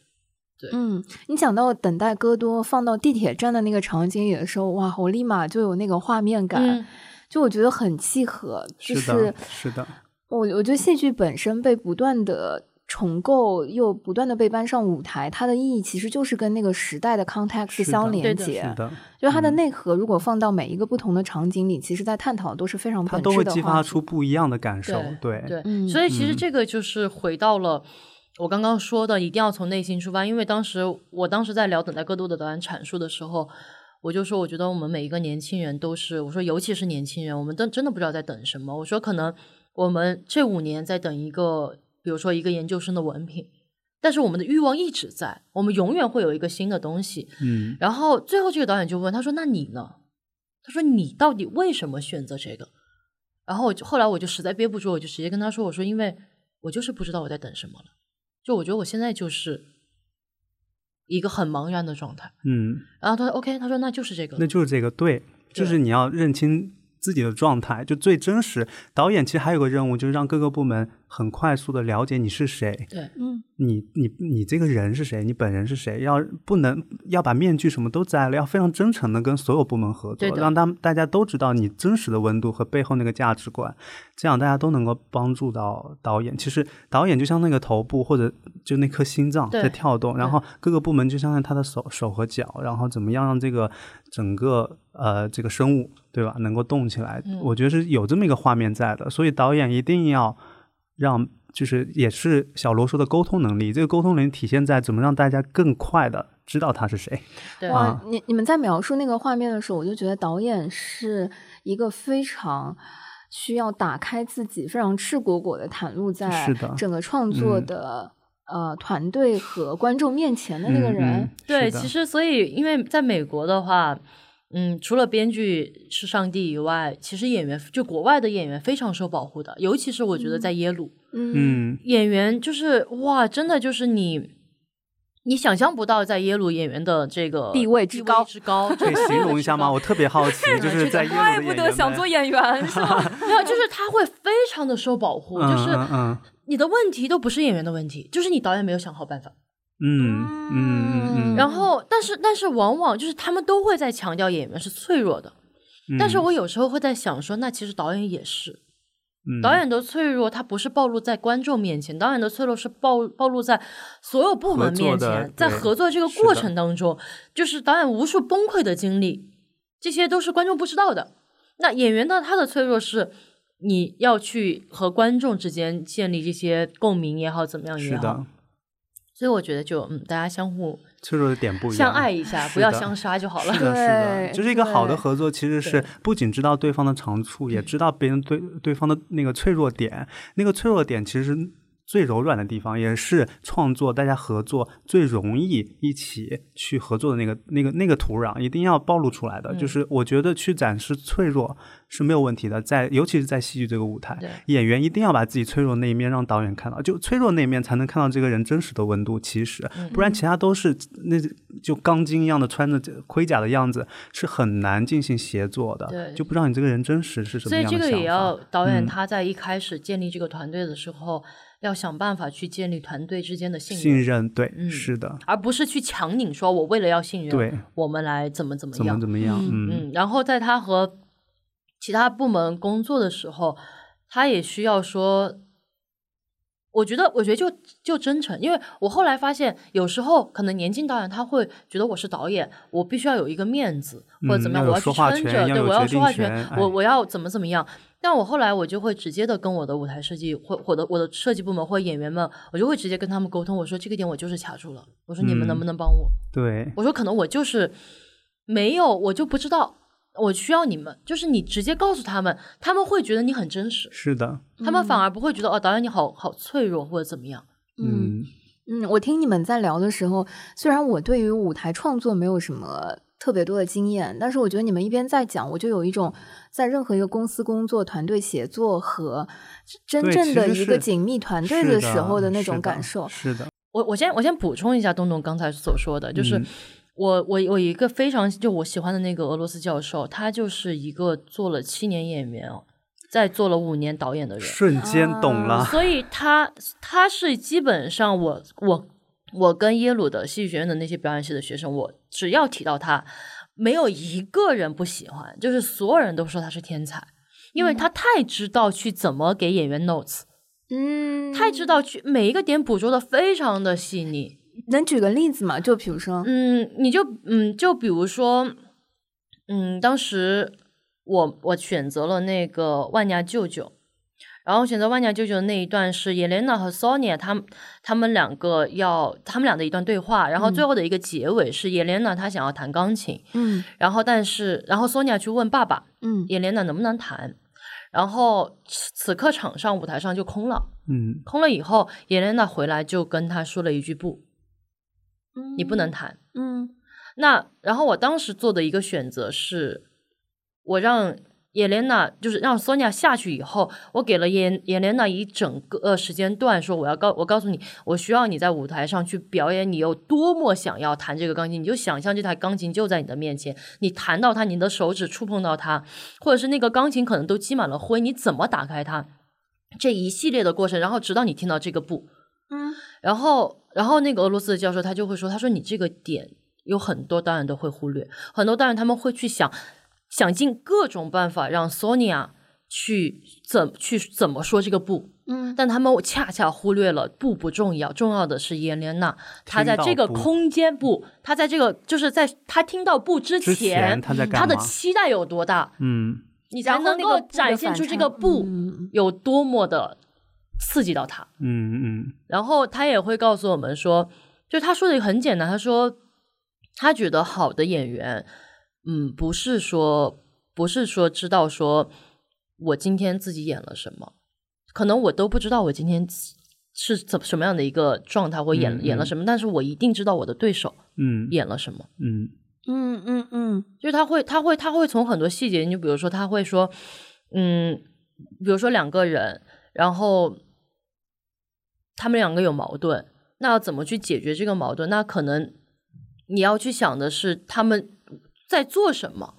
[0.72, 6.86] 嗯，你讲到等待戈多放到地铁站的那个场景里的时候，哇，我立马就有那个画面感，
[7.28, 8.66] 就我觉得很契合。
[8.78, 9.86] 就是的，是的。
[10.28, 18.62] 我我觉得戏剧本身被不断的重构，又不断的被搬上舞台，它的意义其实就是跟那个时代的 context 相连接。
[18.62, 25.00] 是的，就它的内核，如果放到每一个不同的场景里，其实在探讨都是非常本质的，都会激发出不一样的感受。
[25.20, 27.82] 对对，所以其实这个就是回到了。
[28.40, 33.46] 我刚刚说的一定要从内心出发，因为当时我当时在聊《等待戈多》的导演阐述的时候，
[34.00, 38.78] 我就说，我觉得我们每一个年轻人都是，我说尤其是年轻人，我们都真的不知道在等什么。
[38.78, 39.34] 我说可能
[39.74, 43.46] 我们这五年在等一个，比如说一个研究生的文凭，
[44.00, 47.28] 但是我们的欲望一直在，我们永远会有一个新的东西。
[47.42, 47.76] 嗯。
[47.78, 49.96] 然后最后这个导演就问他说：“那你呢？”
[50.64, 52.68] 他说：“你到底为什么选择这个？”
[53.44, 56.16] 然后我就后来我就实在憋不住，我就直接跟他说：“我说因为
[56.62, 57.96] 我就是不知道我在等什么了。”
[58.42, 59.66] 就我觉得我现在就是
[61.06, 65.22] 一个很茫然的状态，嗯，然后他说 OK，他说那就是这个，那就是这个，对，
[65.52, 68.66] 就是你要认清自己的状态，就最真实。
[68.94, 75.22] 导演其实还有个任务，就是让各个部门很快速的了解你是谁，对，嗯你你你这个人是谁？
[75.22, 76.00] 你本人是谁？
[76.00, 83.76] 要不能要把面具什么都摘了，要非常真诚的跟所有部门合作，让他大家都知道你真实的温度和背后那个价值观，
[84.16, 86.34] 这样大家都能够帮助到导演。
[86.38, 88.32] 其实导演就像那个头部或者
[88.64, 93.70] 就那颗心脏在跳动，然后各个部门就像他的手手和脚，然后怎么样让这个
[94.10, 97.22] 整个呃这个生物对吧能够动起来？
[97.42, 100.34] 我觉得是有这么一个画面在的，所以导演一定要
[100.96, 101.28] 让。
[101.52, 107.20] 就是也是小罗说的沟通能力，这个沟通能力体现在怎么让大家更快的知道他是谁。
[107.70, 111.30] 哇，你你们在描述那个画面的时候，我就觉得导演是
[111.62, 112.76] 一个非常
[113.30, 118.12] 需要打开自己、非常赤果果的袒露在整个创作的
[118.46, 121.28] 呃团队和观众面前的那个人。
[121.46, 123.98] 对，其实所以因为在美国的话。
[124.52, 134.30] 嗯，除了编剧是上帝以外，其实演员就国外的演员非常受保护的，尤其是我觉得在耶鲁，嗯，演员就是哇，真的就是你，
[135.24, 139.70] 你想象不到在耶鲁演员的这个地位之高之高，可以形容一下吗？
[139.70, 143.02] 我特别好奇，就是在耶鲁怪不得想做演员， 是吗？
[143.20, 145.76] 没有，就是他会非常的受保护，就是
[146.46, 149.32] 你的问题都不是演员的问题，就是你导演没有想好办法。
[149.82, 155.32] 嗯嗯嗯嗯，然后，但是但是，往往就是他们都会在强调演员是脆弱的，
[155.98, 158.60] 但是我有时候会在想说，那其实导演也是，
[159.42, 163.60] 导演的脆弱，他不是暴露在观众面前，导演的脆弱是暴暴露在
[164.00, 166.98] 所有部门面前，在合作这个过程当中，
[167.34, 169.30] 就是导演无数崩溃的经历，
[169.78, 171.12] 这些都是观众不知道的。
[171.58, 173.12] 那演员呢，他的脆弱是
[173.58, 178.24] 你要去和观众之间建立这些共鸣也好，怎么样也好。
[179.12, 183.54] 所以我觉得，就嗯，大家相互脆弱的点不一样，相爱一下，不要相杀就好了。
[183.54, 190.06] 是的，是的，就是一个好的合作，其实是不仅知道对方的长处，也知道别人对对方的那个脆弱点。
[190.34, 191.50] 那个脆弱点其实。
[191.90, 199.52] 最柔软的地方，也是创作大家合作最容易一起去合作的那个、那个、那个土壤，一定要暴露出来的。
[199.56, 201.56] 就是我觉得去展示脆弱
[201.88, 209.18] 是没有问题的，在尤其是在戏剧这个舞台，演员一定要把自己脆弱那一面让导演看到，就脆弱那一面才能看到这个人真实的温度。
[209.18, 210.72] 其实，不然其他都是
[211.02, 211.16] 那
[211.60, 216.14] 就钢筋一样的穿着盔甲的样子，是很难进行协作的。
[216.14, 221.24] 就不知道你这个人真实是什么样的所以这个也要导演他在一开始建立这个团队的时候。
[221.60, 226.32] 要想办法去建立团队之间的信任，信任对，是的，而不是去强拧。
[226.32, 230.98] 说我为了要信任，对，我们来怎么怎么样，怎么怎么样，嗯，然后在他和
[231.78, 233.56] 其他部门工作的时候，
[234.08, 235.38] 他也需要说。
[236.72, 237.50] 我觉得，我觉得就
[237.82, 247.66] 就真诚，因为我后来发现，有时候可能年轻导演他会觉得我是导演，我必须要有一个面子或者怎么样，我要去撑着，对我要说话权，我我要怎么怎么样。
[248.00, 256.10] 但我后来我就会直接的跟我的舞台设计或我的我的设计部门或演员们，我就会直接跟他们沟通，我说这个点我就是卡住了，我说你们能不能帮我？
[256.32, 257.72] 对，我说可能我就是
[258.46, 259.76] 没有，我就不知道。
[260.18, 263.88] 我需要你们，就是你直接告诉他们，他们会觉得你很真实。
[263.92, 267.46] 是的，他们反而不会觉得哦，导演你好好脆弱或者怎么样。
[267.78, 268.24] 嗯
[268.66, 276.12] 嗯，我听你们在聊的时候，虽然我对于舞台创作没有什么特别多的经验，但是我觉得你们一边在讲，我就有一种
[276.50, 279.28] 在任何一个公司工作、团队协作和
[279.86, 283.06] 真正的一个紧密团队的时候的那种感受。
[283.06, 286.42] 是的，我我先我先补充一下东东刚才所说的，就是。
[286.96, 292.64] 我我我一个非常就我喜欢的那个俄罗斯教授，他就是一个做了七年演员哦，
[293.10, 295.64] 再做了五年导演的人，瞬间懂了。
[295.64, 298.86] 所以他他是基本上我我
[299.32, 303.04] 我跟耶鲁的戏剧学院的那些表演系的学生，我只要提到他，
[303.54, 307.06] 没有一个人不喜欢，就是所有人都说他是天才，
[307.52, 310.22] 因为他太知道去怎么给演员 notes，
[310.70, 314.38] 嗯，太知道去每一个点捕捉的非常的细腻。
[314.68, 315.58] 能举个例子吗？
[315.58, 318.54] 就比如说，嗯，你就嗯，就比如说，
[319.48, 320.52] 嗯，当时
[321.04, 323.72] 我我选择了那个万家舅舅，
[324.50, 327.44] 然后选择万家舅舅的那一段是叶莲娜和 Sonia 他们
[327.84, 337.36] 他们两个要他们俩的一段对话，然后最后的一个结尾是叶莲娜她想要弹钢琴，嗯，然后但是然后 Sonia 去问爸爸，嗯，叶莲娜能不能弹，
[337.92, 344.24] 然后此刻场上舞台上就空了，嗯，空了以后叶莲娜回来就跟他说了一句不。
[345.56, 346.70] 你不能弹，嗯，
[347.16, 349.84] 那然后我当时做的一个选择是，
[350.64, 351.16] 我让
[351.52, 365.84] 叶莲娜就是让索尼娅下去以后，我给了叶叶莲娜一整个呃时间段，说我要告我告诉你，我需要你在舞台上去表演，你有多么想要弹这个钢琴，你就想象这台钢琴就在你的面前，你弹到它，你的手指触碰到它，
[366.20, 369.06] 或者是那个钢琴可能都积满了灰，你怎么打开它？
[369.78, 372.06] 这一系列的过程，然后直到你听到这个不。
[372.52, 376.28] 嗯然后，然后那个俄罗斯的教授他就会说，他说你这个点
[376.64, 379.50] 有很多导演都会忽略，很多导演他们会去想
[380.10, 382.28] 想尽各种办法让 Sonia
[382.68, 385.54] 去怎去怎么说这个不，嗯。
[385.56, 396.24] 但他们恰恰忽略了不不重要，重要的是耶莲娜，她在这个空间不，她在这个就是在她听到不之之前她的期待有多大，嗯。
[396.52, 399.96] 你才能够展现出这个不嗯有多么的
[400.58, 401.24] 刺激到他。
[401.38, 402.12] 嗯嗯。
[402.26, 404.10] 然后他也会告诉我们说，
[404.48, 405.96] 就他说的很简单，他说
[406.74, 408.26] 他觉得好的演员，
[408.86, 410.22] 嗯，不是说
[410.54, 411.90] 不是说知道说
[412.56, 414.14] 我今天自己演了什么，
[414.72, 416.06] 可能我都不知道我今天
[416.72, 421.86] 是怎什么样的一个状态，或演、演了什么，但是我一定知道我的对手嗯演了什么。
[421.98, 422.30] 嗯
[422.66, 426.70] 嗯嗯嗯就是他会，他会，他会从很多细节，你比如说，他会说，
[427.34, 427.82] 嗯，
[428.38, 429.40] 比如说两个人，
[429.72, 430.36] 然后
[431.96, 433.06] 他们两个有矛盾，
[433.38, 434.88] 那要怎么去解决这个矛盾？
[434.90, 435.54] 那可能
[436.26, 437.96] 你要去想的是他们
[438.50, 439.34] 在做什么，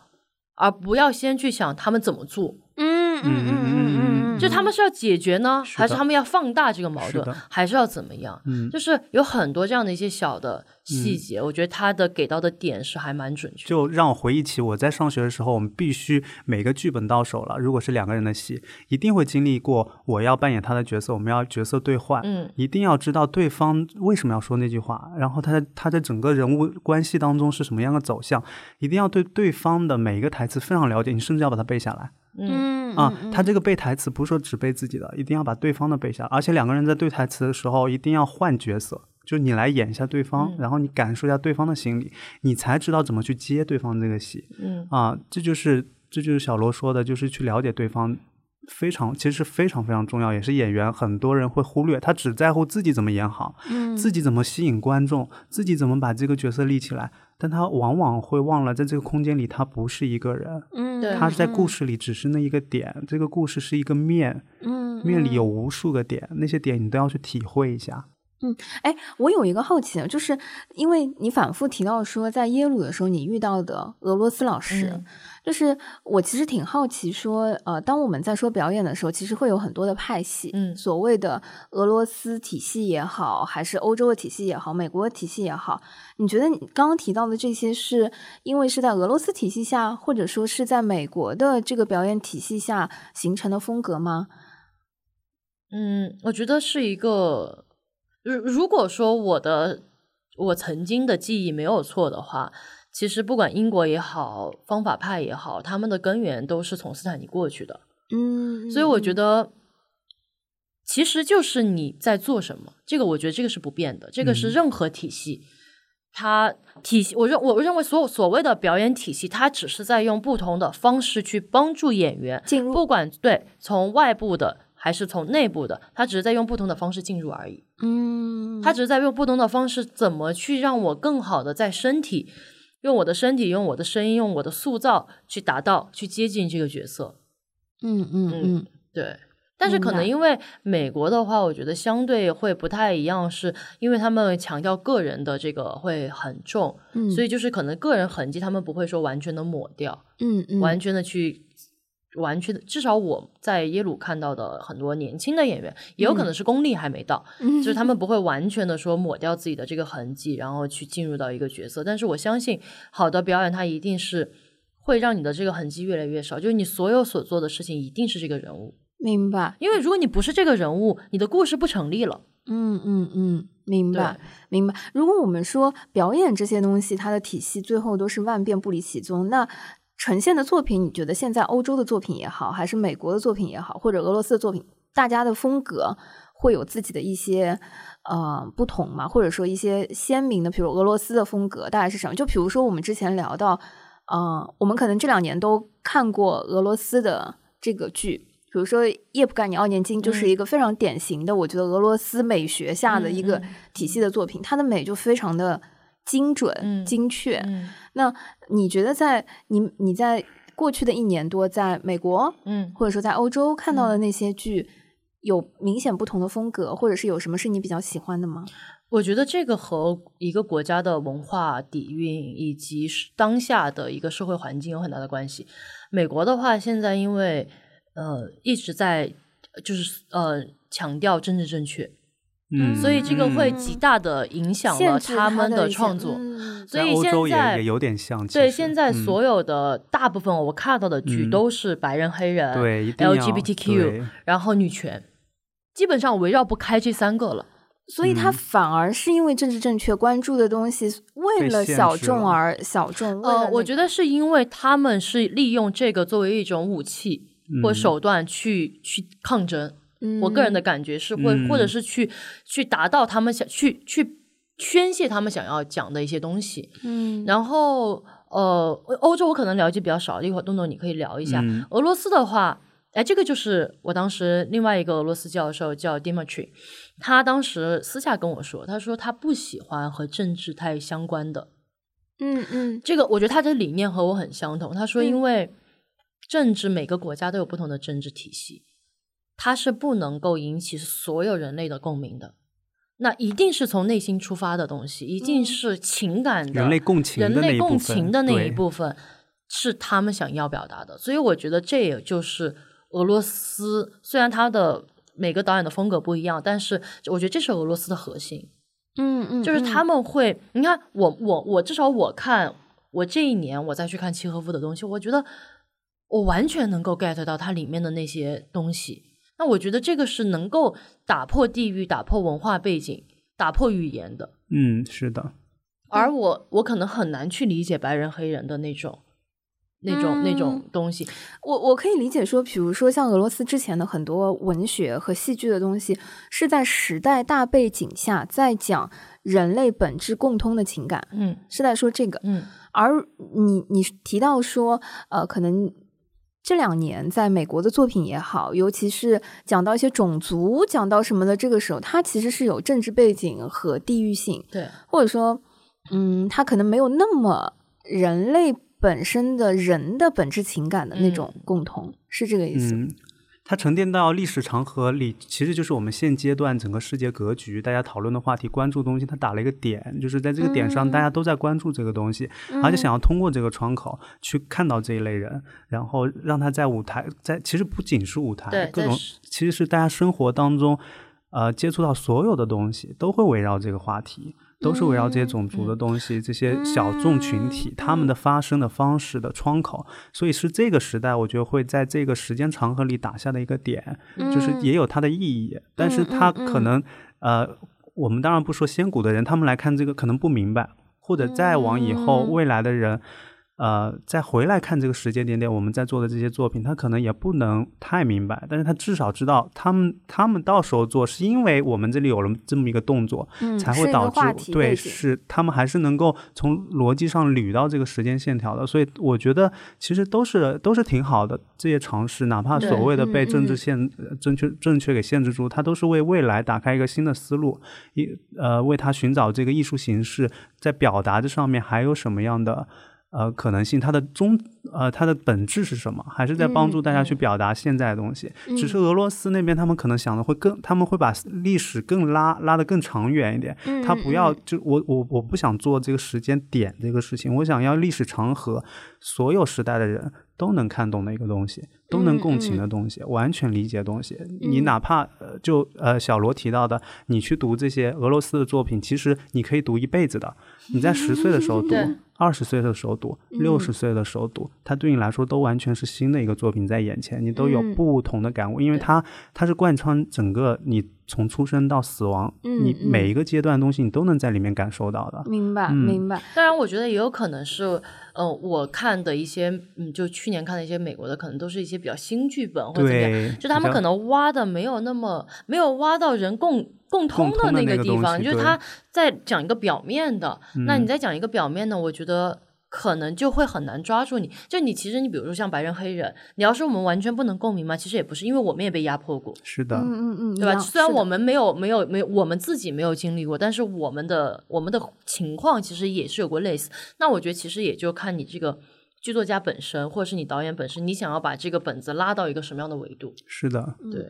[0.55, 2.55] 而不要先去想他们怎么做。
[2.77, 8.41] 嗯嗯嗯嗯嗯，就他们是要解决呢，还是他们要放大这个矛盾，还是要怎么样？
[8.45, 13.69] 嗯就是有很多这样的一些小的细节，我觉得他的给到的点是还蛮准确的。
[13.69, 28.43] 就让我回忆起我在上学的时候，我们必须每个剧本到手了，如果是两个人的戏，一定会经历过我要扮演他的角色，我们要角色对换，嗯一定要知道对方为什么要说那句话，然后他在他在整个人物关系当中是什么样的走向，
[28.79, 32.11] 一定要对对方的每一个台词非常了解，你甚至要把它背下来。
[32.37, 32.93] 嗯。
[32.93, 40.55] 嗯啊，他这个背台词不是说只背自己的，一定要把对方的背下来，而且两个人在对台词的时候一定要换角色，就是你来演一下对方，嗯。
[40.59, 42.11] 然后你感受一下对方的心理，
[42.41, 44.85] 你才知道怎么去接对方这个戏嗯。
[44.91, 48.17] 啊，这就是这就是小罗说的，就是去了解对方。
[48.67, 53.97] 非常，其实是非常非常重要，也是演员很多人会忽略，他只在乎自己怎么演好，嗯。
[53.97, 68.05] 自己怎么吸引观众，自己怎么把这个角色立起来，但他往往会忘了，在这个空间里，他不是一个人，嗯他是在故事里只是那一个点，这个故事是一个面，嗯面里有无数个点，那些点你都要去体会一下。
[68.43, 70.35] 嗯哎，我有一个好奇，就是
[70.73, 75.05] 因为你反复提到说，在耶鲁的时候你遇到的俄罗斯老师，嗯
[75.43, 80.75] 就是我其实挺好奇说，呃，当我们在说表演的时候，其实会有很多的派系，嗯。
[80.75, 85.81] 所谓的俄罗斯体系也好，还是欧洲的体系也好，美国的体系也好，
[86.17, 88.11] 你觉得你刚刚提到的这些，是
[88.43, 94.27] 因为是在俄罗斯体系下，或者说是在美国的这个表演体系下形成的风格吗？
[95.71, 97.65] 嗯，我觉得是一个，
[98.21, 99.83] 如如果说我的
[100.37, 102.51] 我曾经的记忆没有错的话，
[102.91, 107.79] 其实不管英国也好，方法派也好，他们的根源都是从斯坦尼过去的。
[108.13, 109.51] 嗯，所以我觉得，
[110.85, 115.41] 其实就是你在做什么，这个我觉得这个是不变的，这个是嗯任何体系。
[116.13, 127.63] 它体系，我认我认为所有所谓的表演体系，它只是在用不同的方式去帮助演员进入不管对从外部的还是从内部的，它只是在用不同的方式进入而已。
[127.81, 132.27] 嗯，它只是在用不同的方式，怎么去让我更好的在身体，
[132.81, 137.15] 用我的身体，用我的声音，用我的塑造去达到去接近这个角色。
[137.81, 139.17] 嗯嗯嗯对，
[139.57, 151.45] 但是可能因为美国的话，我觉得相对会不太一样，是因为他们强调个人的这个会很重，嗯，所以就是可能个人痕迹他们不会说完全的抹掉，嗯嗯完全的去。
[152.15, 161.83] 完全的，至少我在耶鲁看到的很多年轻的演员，也有可能是功力还没到， 嗯就是他们不会完全的说抹掉自己的这个痕迹，然后去进入到一个角色。
[161.83, 162.59] 但是我相信，
[162.91, 164.31] 好的表演它一定是
[164.79, 168.75] 会让你的这个痕迹越来越少，就是你所有所做的事情一定是这个人物。
[168.97, 172.21] 明白，因为如果你不是这个人物，你的故事不成立了。
[172.47, 174.73] 嗯嗯嗯，明白明白。
[174.93, 179.47] 如果我们说表演这些东西，它的体系最后都是万变不离其宗，那
[180.01, 185.95] 呈现的作品，你觉得现在欧洲的作品也好，还是美国的作品也好，或者俄罗斯的作品，大家的风格
[186.33, 187.59] 会有自己的一些
[188.09, 189.07] 呃不同吗？
[189.07, 192.15] 或者说一些鲜明的，比如俄罗斯的风格大概是什么？
[192.15, 193.59] 就比如说我们之前聊到，
[194.07, 198.25] 呃，我们可能这两年都看过俄罗斯的这个剧。
[198.51, 205.61] 比如说《叶普盖尼奥年金》就是一个非常典型的，我觉得俄罗斯美学下的一个嗯体系的作品，它的美就非常的
[206.05, 207.37] 精准、嗯精确。
[207.45, 208.13] 嗯那
[208.49, 210.23] 你觉得在你你在
[210.55, 214.69] 过去的一年多，在美国嗯或者说在欧洲看到的那些剧，
[215.21, 218.45] 有明显不同的风格，或者是有什么是你比较喜欢的吗？
[218.89, 222.85] 我觉得这个和一个国家的文化底蕴以及
[223.15, 225.47] 当下的一个社会环境有很大的关系。
[225.89, 227.47] 美国的话，现在因为
[227.93, 229.13] 呃一直在
[229.63, 231.89] 就是呃强调政治正确，
[232.53, 236.15] 嗯，所以这个会嗯极大的影响了他们的创作。
[236.17, 238.25] 嗯所以现欧洲也在也有点像。
[238.27, 242.55] 对，现在嗯所有的大部分我看到的剧嗯都是白人、黑人、
[242.97, 245.03] LGBTQ，对然后女权，
[245.73, 247.45] 基本上围绕不开这三个了。
[247.87, 253.21] 所以他嗯反而是因为政治正确关注的东西，为了小众而小众。
[253.21, 257.23] 呃，我觉得是因为他们是利用这个作为一种武器
[257.63, 259.73] 或嗯手段去、去抗争。
[260.21, 262.09] 我个人的感觉是会，嗯或者是去
[262.45, 264.17] 去达到他们想去去
[264.57, 266.71] 宣泄他们想要讲的一些东西。
[266.83, 268.71] 嗯，然后呃，
[269.01, 271.41] 欧洲我可能了解比较少，一会儿东东你可以聊一下。
[271.41, 272.61] 嗯俄罗斯的话，
[272.93, 276.49] 哎，这个就是我当时另外一个俄罗斯教授叫 Dimitri，
[276.99, 281.49] 他当时私下跟我说，他说他不喜欢和政治太相关的。
[282.19, 284.73] 嗯嗯这个我觉得他的理念和我很相同。
[284.73, 285.53] 他说，嗯因为
[286.27, 288.63] 政治每个国家都有不同的政治体系，
[289.43, 292.35] 它是不能够引起所有人类的共鸣的。
[292.97, 298.95] 那一定是从内心出发的东西，一定嗯是情感的、人类共情人类共的那一部分情的那一部分
[299.49, 300.95] 是他们想要表达的。
[300.99, 302.55] 所以我觉得这也就是
[302.91, 304.85] 俄罗斯，虽然他的
[305.15, 308.47] 每个导演的风格不一样，但是我觉得这是俄罗斯的核心。
[308.99, 312.53] 嗯嗯，就是他嗯们会，你看我我我至少我看
[312.91, 315.25] 我这一年我再去看契诃夫的东西，我觉得
[316.09, 319.05] 我完全能够 get 到它里面的那些东西。
[319.41, 320.75] 那我觉得这个是能够
[321.07, 323.03] 打破地域、打破文化背景、
[323.35, 324.33] 打破语言的。
[324.51, 325.31] 嗯，是的，
[325.89, 328.99] 而我我可能很难去理解白人黑人的那种。
[329.83, 331.07] 那种、那种东西，
[331.41, 335.97] 我我可以理解说，比如说像俄罗斯之前的很多文学和戏剧的东西，
[336.29, 338.91] 是在时代大背景下在讲
[339.23, 342.21] 人类本质共通的情感，嗯是在说这个。
[342.23, 342.91] 嗯而
[343.33, 344.79] 你你提到说，
[345.09, 345.73] 呃，可能
[346.43, 355.41] 这两年在美国的作品也好，尤其是讲到一些种族，讲到什么的，这个时候，它其实是有政治背景和地域性，对，或者说，
[355.91, 362.73] 嗯，它可能没有那么人类本身的人的本质情感的那种共同，是这个意思。
[362.73, 362.89] 嗯，
[363.51, 372.29] 它沉淀到历史长河里，其实就是我们现阶段整个世界格局，大家讨论的话题、关注的东西，它打了一个点，就是在这个点上，嗯大家都在关注这个东西，
[372.63, 380.79] 而且想要通过这个窗口去看到这一类人，然后让他在舞台，在其实不仅是舞台对，各种其实是大家生活当中，
[381.31, 384.33] 呃，接触到所有的东西都会围绕这个话题。
[384.61, 393.97] 都是围绕这些种族的东西，这些小众群体他们的发声的方式的窗口，所以是这个时代，我觉得会在这个时间长河里打下的一个点，
[394.31, 396.81] 就是也有它的意义，但是它可能
[397.19, 397.57] 呃，
[397.95, 403.01] 我们当然不说先古的人，他们来看这个可能不明白，或者再往以后未来的人。
[403.61, 427.61] 呃，再回来看这个时间点点，我们在做的这些作品，他可能也不能太明白，但是他至少知道，他们他们到时候做，是因为我们这里有了这么一个动作，嗯，才会导致对是他们还是能够从逻辑上捋到这个时间线条的，所以我觉得其实都是都是挺好的这些尝试，哪怕所谓的被政治限、呃正确正确给限制住，它都是为未来打开一个新的思路，
[427.93, 428.09] 一
[428.39, 430.27] 呃为他寻找这个艺术形式
[430.59, 432.67] 在表达这上面还有什么样的。
[433.11, 434.39] 呃，可能性，它的中
[434.71, 436.01] 呃，它的本质是什么？
[436.09, 438.31] 还是在帮助大家去表达现在的东西。
[438.57, 443.55] 只是俄罗斯那边，他们可能想的会更，他们会把历史更拉拉得更长远一点。
[443.85, 448.63] 他不要就我我我不想做这个时间点这个事情，我想要历史长河，
[449.01, 454.17] 所有时代的人都能看懂的一个东西，都能共情的东西，完全理解的东西。
[454.39, 460.35] 你哪怕呃就呃小罗提到的，你去读这些俄罗斯的作品，其实你可以读一辈子的。
[460.73, 461.75] 你在十岁的时候 读。
[462.21, 475.23] 二十岁的时候读，六十岁的时候读，它对你来说都完全是新的一个作品在眼前，你都有嗯不同的感悟，因为它它是贯穿整个你从出生到死亡，嗯你每一个阶段的东西你都能在里面感受到的。
[475.25, 477.81] 明白嗯明白，当然，我觉得也有可能是，
[478.13, 492.41] 呃，我看的一些，嗯，就去年看的一些美国的，可能都是一些比较新剧本或者怎么样，就他们可能挖的没有那么没有挖到人共共通的那那个地方，就是他在讲一个表面的，那嗯你在讲一个表面的，我觉得。
[492.71, 497.75] 可能就会很难抓住你，就你其实你比如说像白人黑人，你要说我们完全不能共鸣吗？
[497.75, 500.57] 其实也不是，因为我们也被压迫过，是的，嗯嗯嗯，对吧？
[500.57, 506.69] 虽然我们没有没有没有我们自己没有经历过，但是我们的我们的情况其实也是有过类似。
[506.97, 508.57] 那我觉得其实也就看你这个
[509.01, 513.13] 剧作家本身，或者是你导演本身，你想要把这个本子拉到一个什么样的维度？
[513.27, 514.09] 是的，对，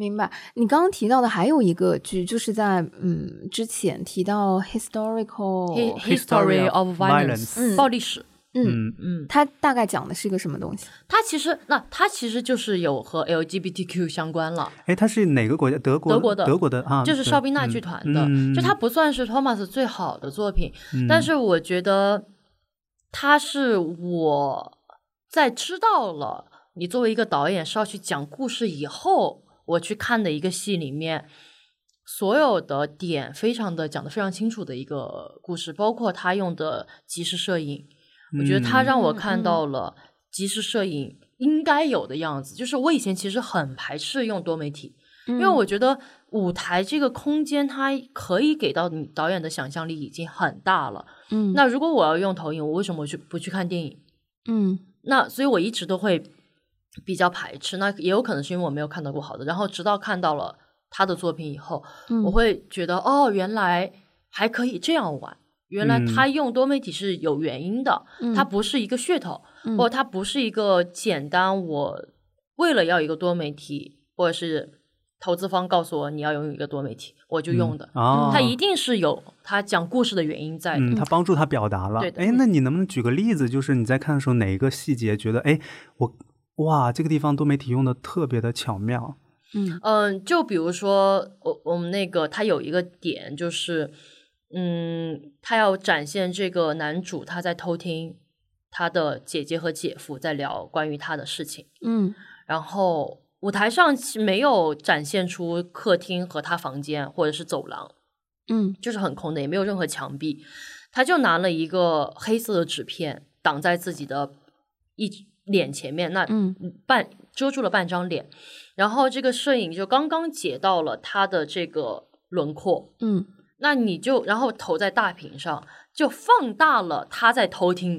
[0.00, 0.30] 明白。
[0.54, 8.24] 你刚刚提到的还有一个剧，就是在嗯之前提到 historical Hi- History of Violence，Violence 暴力史。
[8.52, 10.86] 嗯，嗯嗯，它大概讲的是一个什么东西？
[11.06, 14.72] 它其实那它其实就是有和 LGBTQ 相关了。
[14.86, 15.78] 哎，它是哪个国家？
[15.78, 16.12] 德国？
[16.12, 22.24] 德国的德国的啊，就是对邵宾娜嗯剧团的，嗯就它不算是 Thomas 最好的作品，嗯但是我觉得
[23.12, 24.78] 它是我
[25.28, 31.26] 在知道了你作为一个导演是要去讲故事以后，我去看的一个戏里面。
[32.18, 37.86] 所有的点非常的讲的非常清楚的一个故事，包括他用的即时摄影，
[38.40, 39.94] 我觉得他嗯让我嗯看到了
[40.28, 42.56] 即时摄影应该有的样子。
[42.56, 44.96] 就是我以前其实很排斥用多媒体，
[45.28, 46.00] 因因为我觉得
[46.30, 51.06] 舞台这个空间，它可以给到你导演的想象力已经很大了。
[51.30, 53.96] 嗯那如果我要用投影，我为什么去不去看电影？
[54.48, 56.20] 嗯那所以我一直都会
[57.04, 57.76] 比较排斥。
[57.76, 60.56] 那也有可能是因为我没有看到过好的，然后直到看到了
[60.90, 63.92] 他的作品以后，嗯我会觉得哦，原来
[64.28, 65.36] 还可以这样玩。
[65.68, 72.04] 原来嗯他用多媒体是有原因的，嗯它不是一个噱头，嗯或者它不是一个简单我
[72.56, 74.80] 为了要一个多媒体，或者是
[75.20, 77.88] 投资方告诉我你要用一个多媒体，我就用的。
[77.94, 80.80] 啊，它一定是有他讲故事的原因在的。
[80.80, 82.00] 嗯，他帮助他表达了。
[82.00, 83.48] 对哎，那你能不能举个例子？
[83.48, 85.60] 就是你在看的时候，哪一个细节觉得，哎，
[85.98, 86.12] 我
[86.64, 89.16] 哇，这个地方多媒体用的特别的巧妙。
[89.54, 89.78] 嗯。
[89.82, 93.90] 嗯，就比如说我我们那个他有一个点就是，
[94.54, 98.16] 嗯，他要展现这个男主他在偷听
[98.70, 102.14] 他的姐姐和姐夫在聊关于他的事情，嗯。
[102.46, 107.90] 然后舞台上其实没有展现出客厅和他房间或者是走廊，
[108.48, 108.76] 嗯。
[108.82, 110.44] 就是很空的，也没有任何墙壁，
[110.92, 114.34] 他就拿了一个黑色的纸片挡在自己的
[114.96, 116.54] 一脸前面，那嗯
[116.86, 118.26] 半遮住了半张脸，
[118.74, 123.26] 然后这个摄影就刚刚截到了他的这个轮廓，嗯
[123.58, 125.62] 那你就然后投在大屏上，
[125.94, 127.98] 就放大了他在偷听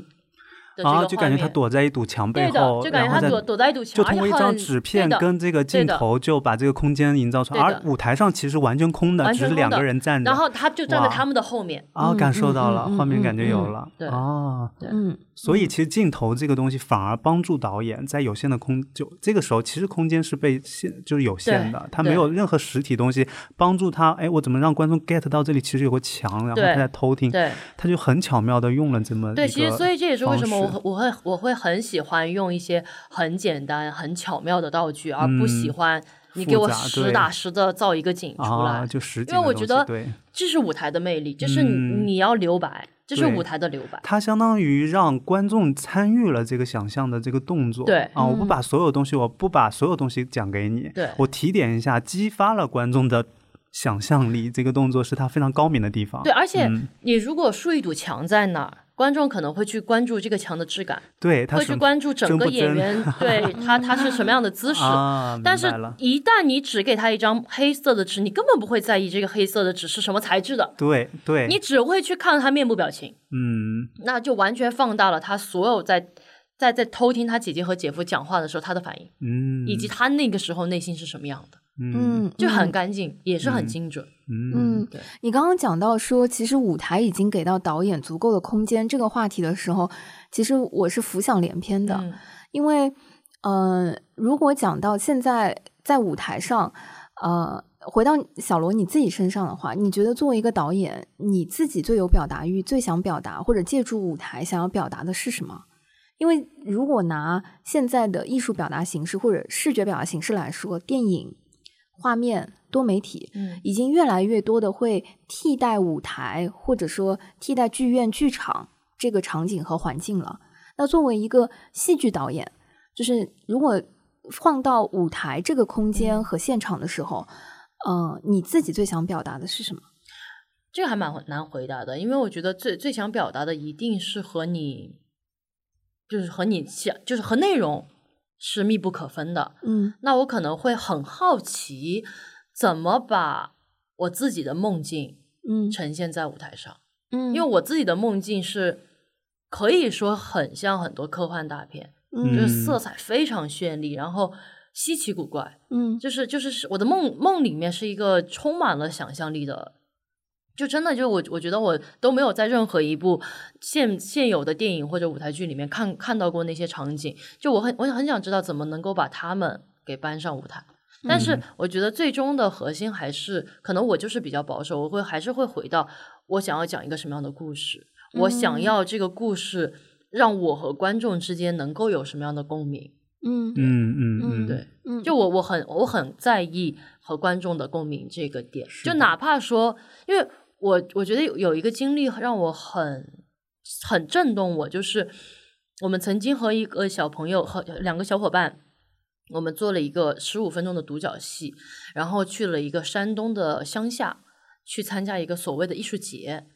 [0.75, 7.61] 的这个画啊，面，就感觉他躲在一堵墙背对的，后，就感觉他躲躲在一堵墙，就通过一张纸片跟这个镜头，就把这个空间营造出来。
[7.61, 10.31] 而舞台上其实完全空的，只是两个人站着。
[10.31, 13.87] 然后他就站在他们的后面，啊，嗯感受嗯到了，嗯画面感觉嗯有了。
[13.99, 23.27] 对啊，对嗯，所以其实镜头这个东西反而帮助导演在有限的空就这个时候，其实空间是被限就是有限的，他没有任何实体东西
[23.57, 24.11] 帮助他。
[24.11, 25.59] 哎，我怎么让观众 get 到这里？
[25.59, 38.71] 其实有个墙，然后他在偷听，对他就很巧妙的用了这么对，其实所以这也是为什么我我会我会很喜欢用一些很简单、很巧妙的道具，而不喜嗯欢你给我实打实的造一个景出来。
[38.73, 40.05] 啊，就实景因为我觉得对。
[40.33, 43.99] 这是舞台的魅力，就是你,、嗯你要留白，这是对舞台的留白。
[44.03, 47.85] 它相当于让观众参与了这个想象的这个动作。
[47.85, 53.25] 对啊，我不嗯把所有东西，我不把所有东西讲给你，对我提点一下，激发了观众的
[53.71, 54.49] 想象力。
[54.51, 56.21] 这个动作是他非常高明的地方。
[56.23, 64.83] 对，而且嗯你如果竖一堵墙在那儿，观众可能会去关注这个墙的质感， 对，他会去关注整个演员对他他是什么样的姿势。
[64.83, 65.67] 啊，但是，
[65.97, 73.15] 一旦你只给他一张黑色的纸，你根本不会在意这个黑色的纸是什么材质的，对对，你只会去看他面部表情。
[73.31, 76.07] 嗯那就完全放大了他所有在
[76.57, 82.71] 在在偷听他姐姐和姐夫讲话的时候他的反应，嗯，以及他那个时候内心是什么样的，嗯嗯，就很嗯。
[82.71, 84.05] 干净，也是很精准。
[84.29, 84.53] 嗯。
[84.81, 89.89] 嗯对，你刚刚讲到说，其实舞台已经给到导演足够的空间这个话题的时候，
[90.31, 92.13] 其实我是浮想联翩的，嗯。
[92.51, 92.93] 因为，
[93.41, 96.71] 呃，如果讲到现在在舞台上，
[97.21, 105.63] 呃，回到小罗你自己身上的话，你觉得作为一个导演，你自己最有表达欲、最想表达或者借助舞台想要表达的是什么？
[106.17, 111.35] 因为如果拿现在的艺术表达形式或者视觉表达形式来说，电影、
[112.01, 120.39] 画面、多媒体，嗯已经越来越多的会替代舞台，或者说替代剧院、剧场这个场景和环境了。
[120.77, 122.51] 那作为一个戏剧导演，
[122.95, 123.79] 就是如果
[124.31, 127.27] 放到舞台这个空间和现场的时候，
[127.85, 129.81] 呃，你自己最想表达的是什么？
[130.73, 134.95] 这个还蛮难回答的，因为我觉得最最想表达的一定是和你，
[136.07, 137.85] 就是和你想，就是和内容
[138.43, 139.53] 是密不可分的。
[139.61, 139.93] 嗯。
[140.01, 142.03] 那我可能会很好奇，
[142.53, 143.53] 怎么把
[143.95, 145.69] 我自己的梦境嗯。
[145.69, 146.75] 呈现在舞台上，
[147.11, 148.87] 嗯，因为我自己的梦境是
[149.49, 154.33] 可以说很像很多科幻大片，嗯就是色彩非常绚丽，然后
[154.73, 155.99] 稀奇古怪，嗯。
[155.99, 159.73] 就是就是是我的梦梦里面是一个充满了想象力的，
[160.55, 163.21] 就真的就我我觉得我都没有在任何一部
[163.59, 170.63] 现现有的电影或者舞台剧里面看看到过那些场景，就我很我很想知道怎么能够把他们给搬上舞台。
[171.07, 175.87] 但是我觉得最终的核心还是，可能我就是比较保守，我会还是会回到
[176.27, 177.87] 我想要讲一个什么样的故事，
[178.19, 179.73] 我想要这个故事
[180.11, 182.91] 让我和观众之间能够有什么样的共鸣。
[183.25, 183.51] 嗯。
[183.55, 189.75] 嗯嗯嗯，对，嗯，就我我很我很在意和观众的共鸣这个点，就哪怕说，
[190.07, 190.27] 因为
[190.61, 193.23] 我我觉得有一个经历让我很
[193.87, 195.09] 很震动我，就是
[195.81, 198.61] 我们曾经和一个小朋友和两个小伙伴。
[199.33, 201.55] 我们做了一个十五分钟的独角戏，
[201.95, 204.25] 然后去了一个山东的乡下，
[204.65, 206.47] 去参加一个所谓的艺术节。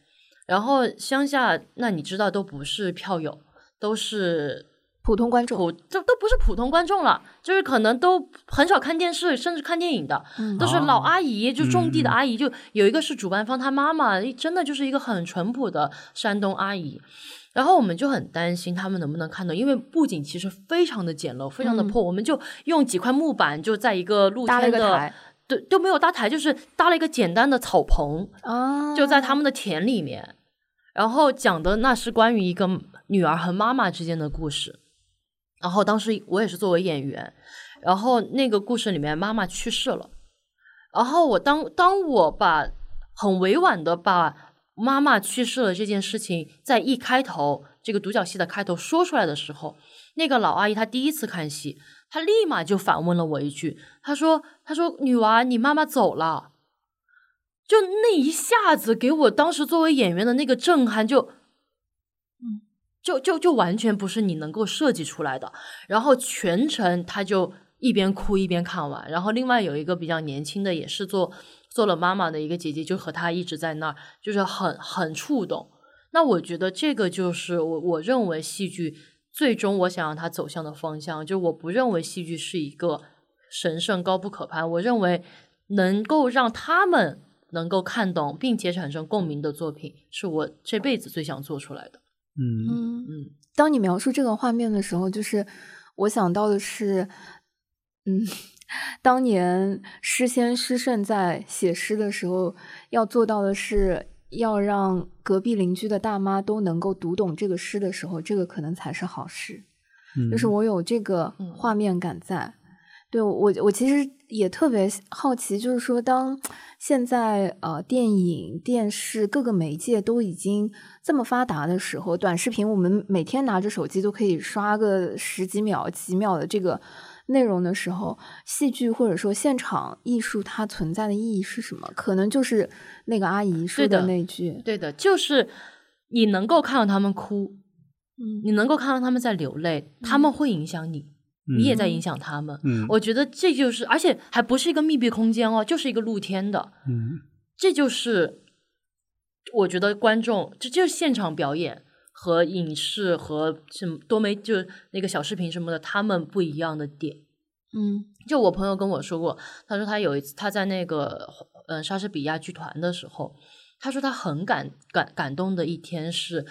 [0.45, 3.39] 然后乡下，那你知道都不是票友，
[3.79, 4.65] 都是
[5.05, 12.35] 普通观众，普这都不是普通观众了，就是可能都很少看电视，甚至看电影的，嗯都是老阿姨，就种地的嗯阿姨。
[12.35, 16.99] 就有一个是主办方，她妈妈真的就是一个很淳朴的山东阿姨。
[17.53, 22.03] 然后我们就很担心他们能不能看到，因为布景其实非常的简陋，非常的嗯破。
[22.03, 25.13] 我们就用几块木板，就在一个露搭了一天的，个台
[25.47, 30.35] 对，都没有搭台，就是搭了一个简单的草棚，啊，就在他们的田里面，
[30.93, 32.67] 然后讲的那是关于一个
[33.07, 34.79] 女儿和妈妈之间的故事。
[35.61, 37.33] 然后当时我也是作为演员，
[37.81, 40.09] 然后那个故事里面妈妈去世了，
[40.93, 42.67] 然后我当当我把
[43.15, 49.77] 很委婉的把妈妈去世了这件事情在一开头这个独角戏的开头说出来的时候，
[50.15, 51.77] 那个老阿姨她第一次看戏，
[52.09, 56.51] 她立马就反问了我一句，她说：“她说女娃，你妈妈走了。”
[57.67, 61.31] 就那一下子给我当时作为演员的那个震撼就，
[63.05, 65.53] 就就就完全不是你能够设计出来的。
[65.87, 71.31] 然后全程他就一边哭一边看完，然后另外有一个比较年轻的，也是做
[71.69, 75.69] 做了妈妈的一个姐姐，就和他一直在那儿，就是很很触动。
[76.11, 78.97] 那我觉得这个就是我我认为戏剧
[79.31, 83.01] 最终我想让它走向的方向，就我不认为戏剧是一个
[83.51, 85.23] 神圣高不可攀，我认为
[85.67, 91.99] 能够让他们能够看懂并且产生共鸣的作品，是我这辈子最想做出来的。
[92.37, 95.45] 嗯嗯嗯当你描述这个画面的时候，就是
[95.95, 97.07] 我想到的是，
[98.05, 98.21] 嗯，
[99.01, 102.55] 当年诗仙诗圣在写诗的时候，
[102.89, 109.63] 要做到的是要让隔壁邻居的大妈都能够读懂这个诗的时候，这个可能才是好诗。
[110.17, 112.55] 嗯，就是我有这个嗯画面感在。
[113.09, 116.37] 对我，我其实也特别好奇，就是说，当
[116.79, 120.69] 现在呃电影、电视各个媒介都已经
[121.03, 126.81] 这么发达的时候，短视频我们每天拿着手机都可以刷个十几秒、几秒的这个
[127.27, 131.89] 内容的时候，戏剧或者说现场艺术它存在的意义是什么？
[131.95, 132.69] 可能就是
[133.05, 135.47] 那个阿姨说的那句，对的，就是
[136.09, 137.53] 你能够看到他们哭，
[138.17, 141.07] 嗯你能够看到他们在流泪，他们会影响你，
[141.57, 142.59] 你也在影响他们。
[142.63, 147.21] 嗯我觉得这就是，而且还不是一个密闭空间哦，就是一个露天的，嗯
[147.57, 148.41] 这就是
[149.53, 154.55] 我觉得观众这就是现场表演和影视和什么多媒就
[154.91, 157.17] 那个小视频什么的，他们不一样的点。
[157.77, 159.37] 嗯就我朋友跟我说过，
[159.67, 161.29] 他说他有一次他在那个
[161.67, 163.35] 嗯莎士比亚剧团的时候，
[163.79, 166.45] 他说他很感感感动的一天是，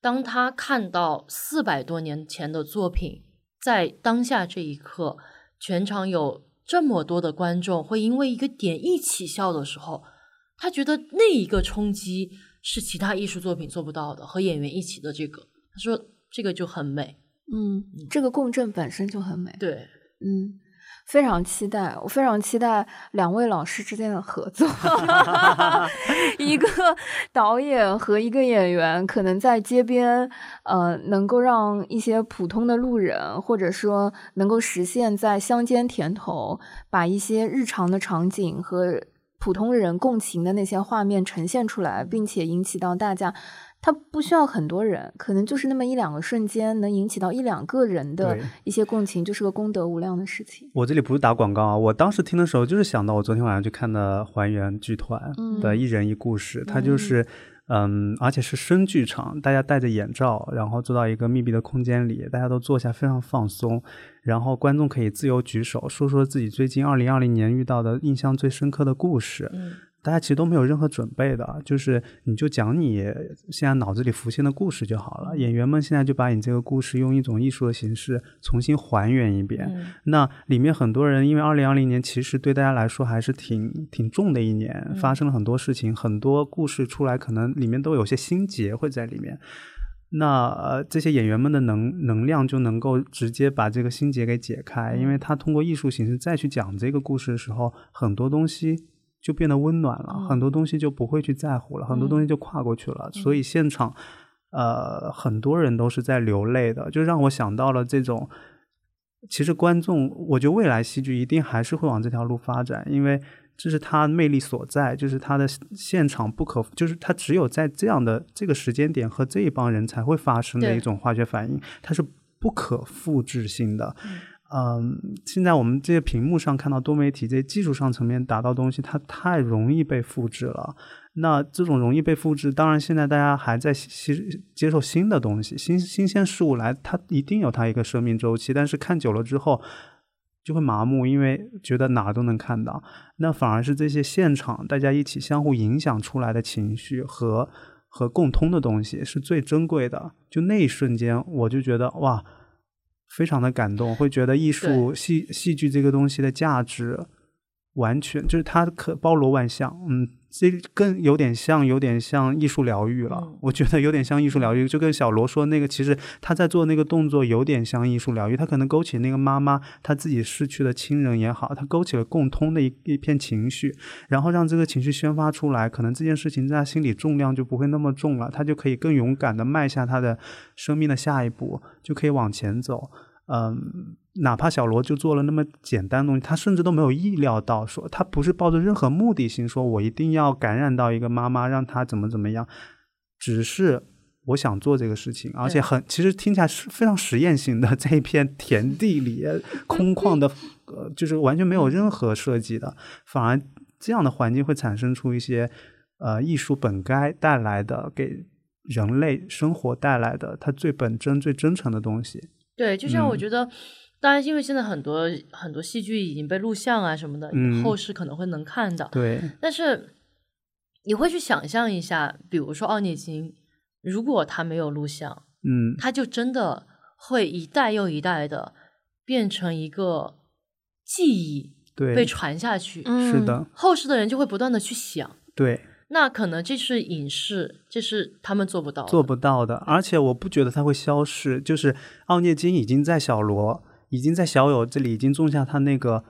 [0.00, 3.22] 当他看到四百多年前的作品，
[3.66, 5.16] 在当下这一刻，
[5.58, 10.04] 全场有这么多的观众会因为一个点一起笑的时候，
[10.56, 12.30] 他觉得那一个冲击
[12.62, 16.00] 是其他艺术作品做不到的，和演员一起的这个，他说
[16.30, 17.18] 这个就很美。
[17.52, 19.52] 嗯，这个共振本身就很美。
[19.58, 19.88] 对，
[20.20, 20.60] 嗯，
[21.06, 24.68] 非常期待，我非常期待两位老师之间的合作。
[26.36, 26.68] 一个
[27.32, 30.28] 导演和一个演员，可能在街边，
[30.64, 36.58] 呃，能够让一些普通的路人，或者说能够实现在乡间田头，
[36.90, 39.00] 把一些日常的场景和
[39.38, 43.32] 普通人共情的那些画面呈现出来，并且引起到大家。
[43.80, 50.70] 它不需要很多人，可能就是那么一两个瞬间，能引起到一两个人的一些共情，就是个功德无量的事情。
[50.74, 55.20] 我这里不是打广告啊，我当时听的时候就是想到我昨天晚上去看的还原剧团
[55.60, 57.26] 的嗯一人一故事，它就是。
[57.68, 63.82] 嗯，而且是深剧场，大家戴着眼罩，然后坐到一个密闭的空间里，大家都坐下，非常放松，
[64.22, 69.50] 然后观众可以自由举手，说说自己最近二零二零年遇到的印象最深刻的故事。
[69.52, 69.72] 嗯
[70.06, 73.12] 大家其实都没有任何准备的，就是你就讲你
[73.50, 75.36] 现在脑子里浮现的故事就好了。
[75.36, 79.68] 演员们现在就把你这个故事用一种艺术的形式重新还原一遍。
[79.68, 89.40] 嗯那里面很多人因为二零二零年其实对大家来说还是挺挺重的一年，发生了很多事情，很多故事出来，可能里面都有些心结会在里面。
[90.10, 98.84] 那呃，这些演员们的能能量就能够直接把这个心结给解开，因为他通过艺术形式再去讲这个故事的时候，很多东西
[99.26, 103.10] 就变得温暖了，嗯很多东西就不会去在乎了，很多东西就跨过去了。
[103.12, 103.92] 所以现场
[104.50, 108.28] 呃，很多人都是在流泪的，就让我想到了这种。
[109.28, 113.20] 其实观众，我觉得未来戏剧一定还是会往这条路发展，因为
[113.56, 122.04] 这是它魅力所在，就是它的现场不可，就是它只有在这样的这个时间点和这一帮人才会发生的一种化学反应，它是
[122.38, 123.96] 不可复制性的。
[124.04, 130.76] 嗯，嗯现在我们这些屏幕上看到多媒体这些技术上层面达到东西，它太容易被复制了。
[131.14, 138.54] 那这种容易被复制，当然现在大家还在吸接受新的东西，新新鲜事物来，它一定有它一个生命周期。
[138.54, 139.60] 但是看久了之后
[140.44, 142.82] 就会麻木，因为觉得哪儿都能看到。
[143.16, 147.48] 那反而是这些现场大家一起相互影响出来的情绪和
[147.88, 150.12] 和共通的东西是最珍贵的。
[150.30, 152.24] 就那一瞬间，我就觉得哇。
[153.08, 156.98] 非常的感动，会觉得艺术戏戏剧这个东西的价值，
[157.74, 159.74] 完全就是它可包罗万象。
[159.88, 163.18] 嗯，这更有点像，有点像艺术疗愈了。
[163.22, 168.36] 嗯我觉得有点像艺术疗愈，就跟小罗说那个，其实他在做那个动作有点像艺术疗愈。
[168.36, 173.74] 他可能勾起那个妈妈他自己失去的亲人也好，他勾起了共通的一一片情绪，
[174.08, 180.18] 然后让这个情绪宣发出来，可能这件事情在他心里重量就不会那么重了，他就可以更勇敢的迈下他的
[180.54, 182.90] 生命的下一步，就可以往前走。
[183.26, 192.46] 嗯，哪怕小罗就做了那么简单的东西，他甚至都没有意料到说，他不是抱着任何目的性说，我一定要感染到一个妈妈，让她怎么怎么样，
[193.18, 193.82] 只是
[194.26, 199.24] 我想做这个事情，而且很其实听起来是非常实验性的，在一片田地里
[199.66, 200.30] 空旷的，
[200.66, 203.40] 呃，就是完全没有任何设计的，反而
[203.78, 205.50] 这样的环境会产生出一些
[205.98, 208.24] 呃艺术本该带来的给
[208.64, 212.30] 人类生活带来的它最本真、最真诚的东西。
[212.56, 213.18] 对，就像我嗯。
[213.18, 213.48] 觉得，
[213.98, 218.86] 当然，因为现在很多很多戏剧已经被录像啊什么的，嗯后世可能会能看到。
[218.88, 219.94] 对，但是
[220.84, 223.34] 你会去想象一下，比如说奥涅金，
[223.82, 226.66] 如果他没有录像，嗯，他就真的
[226.96, 228.52] 会一代又一代的
[229.04, 230.18] 变成一个
[230.84, 235.10] 记忆对被，传下去，嗯是的，后世的人就会不断的去想。
[235.34, 238.88] 对，那可能这是影视，这是他们做不到的。
[238.88, 239.56] 做不到的。
[239.66, 241.74] 而且我不觉得它会消失，就是
[242.06, 246.04] 奥涅金已经在小罗，已经在小友这里已经种下他那个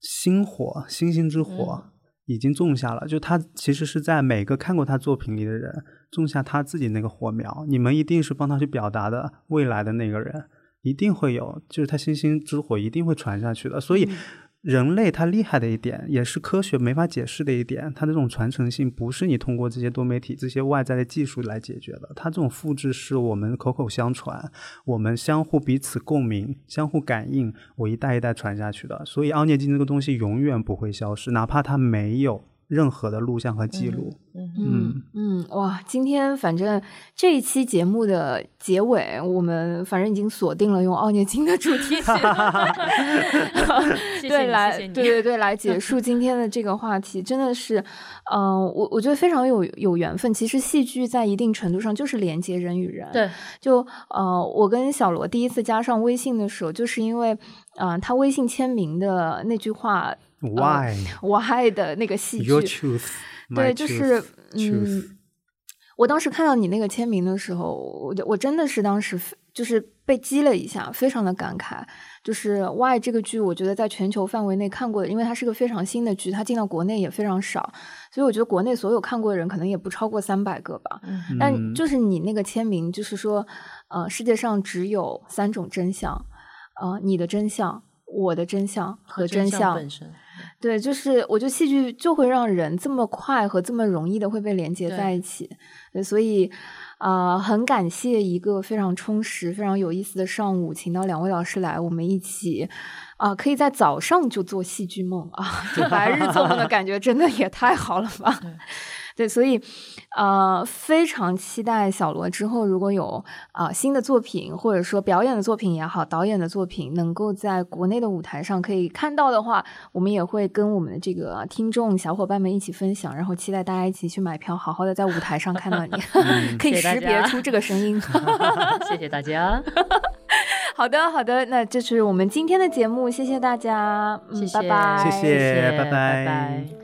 [0.00, 1.84] 星火，星星之火。
[2.26, 7.66] 已经种下了，就他其实是在每个看过他作品里的人种下他自己那个火苗。
[7.68, 10.44] 你们一定是帮他去表达的未来的那个人，
[10.80, 13.78] 一定会有，就是他星星之火一定会传下去的。
[13.78, 14.08] 所以，
[14.64, 22.10] 人类它厉害的一点，也是科学没法解释的一点，它这种传承性不是你通过这些多媒体、这些外在的技术来解决的。
[22.16, 24.50] 它这种复制是我们口口相传，
[24.86, 29.04] 我们相互彼此共鸣、相互感应，我一代一代传下去的。
[29.04, 34.12] 所以，奥涅金这个东西永远不会消失，哪怕它没有任何的录像和记录。
[34.36, 35.80] 嗯嗯，哇！
[35.86, 36.82] 今天反正
[37.14, 42.02] 这一期节目的结尾，我们反正已经锁定了用奥涅金的主题曲，
[44.28, 47.78] 对，来对对对，来结束今天的这个话题，真的是，
[48.34, 50.34] 嗯、我我觉得非常有有缘分。
[50.34, 57.38] 其实戏剧在一定程度上就是连接人与人，对，就呃，我跟小罗第一次加上微信的时候，就是因为，
[57.76, 60.12] 呃，他微信签名的那句话
[60.50, 62.98] Why 我爱的那个戏剧？
[63.54, 65.18] 对，就是 truth 嗯，
[65.96, 69.20] 我当时看到你那个签名的时候，我我真的是当时
[69.52, 71.84] 就是被激了一下，非常的感慨。
[72.24, 77.72] 就是《Why》这个剧，我觉得在全球范围内看过的，因为它是个非常新的剧，它进到国内也非常少，
[78.10, 81.00] 所以我觉得国内所有看过的人可能也不超过三百个吧。
[81.38, 83.46] 但嗯就是你那个签名，就是说，
[83.88, 86.24] 呃，世界上只有三种真相，
[86.80, 89.74] 呃，你的真相、我的真相和真相相。
[89.74, 90.10] 本身。
[90.64, 95.50] 对，就是我觉得戏剧就会让人这么快和这么容易的会被连接在一起，
[95.92, 96.50] 对，所以
[96.96, 102.66] 啊、呃很感谢一个非常充实、非常有意思的上午，请到两位老师来，我们一起
[103.18, 105.44] 啊、可以在早上就做戏剧梦啊，
[105.76, 108.40] 就白日做梦的感觉真的也太好了吧。
[109.16, 109.60] 对，所以，
[110.16, 125.92] 呃，非常期待小罗之后如果有啊、新的作品，或者说表演的作品也好，导演的作品，能够在国内的舞台上可以看到的话，我们也会跟我们的这个听众小伙伴们一起分享，然后期待大家一起去买票，好好的在舞台上看到你，
[126.58, 128.00] 可以识别出这个声音。
[128.90, 129.62] 谢谢大家，
[130.74, 135.90] 好的，好的，那这是我们今天的节目，谢谢大家，嗯，谢谢，拜拜，谢谢拜拜。
[135.90, 136.83] 拜拜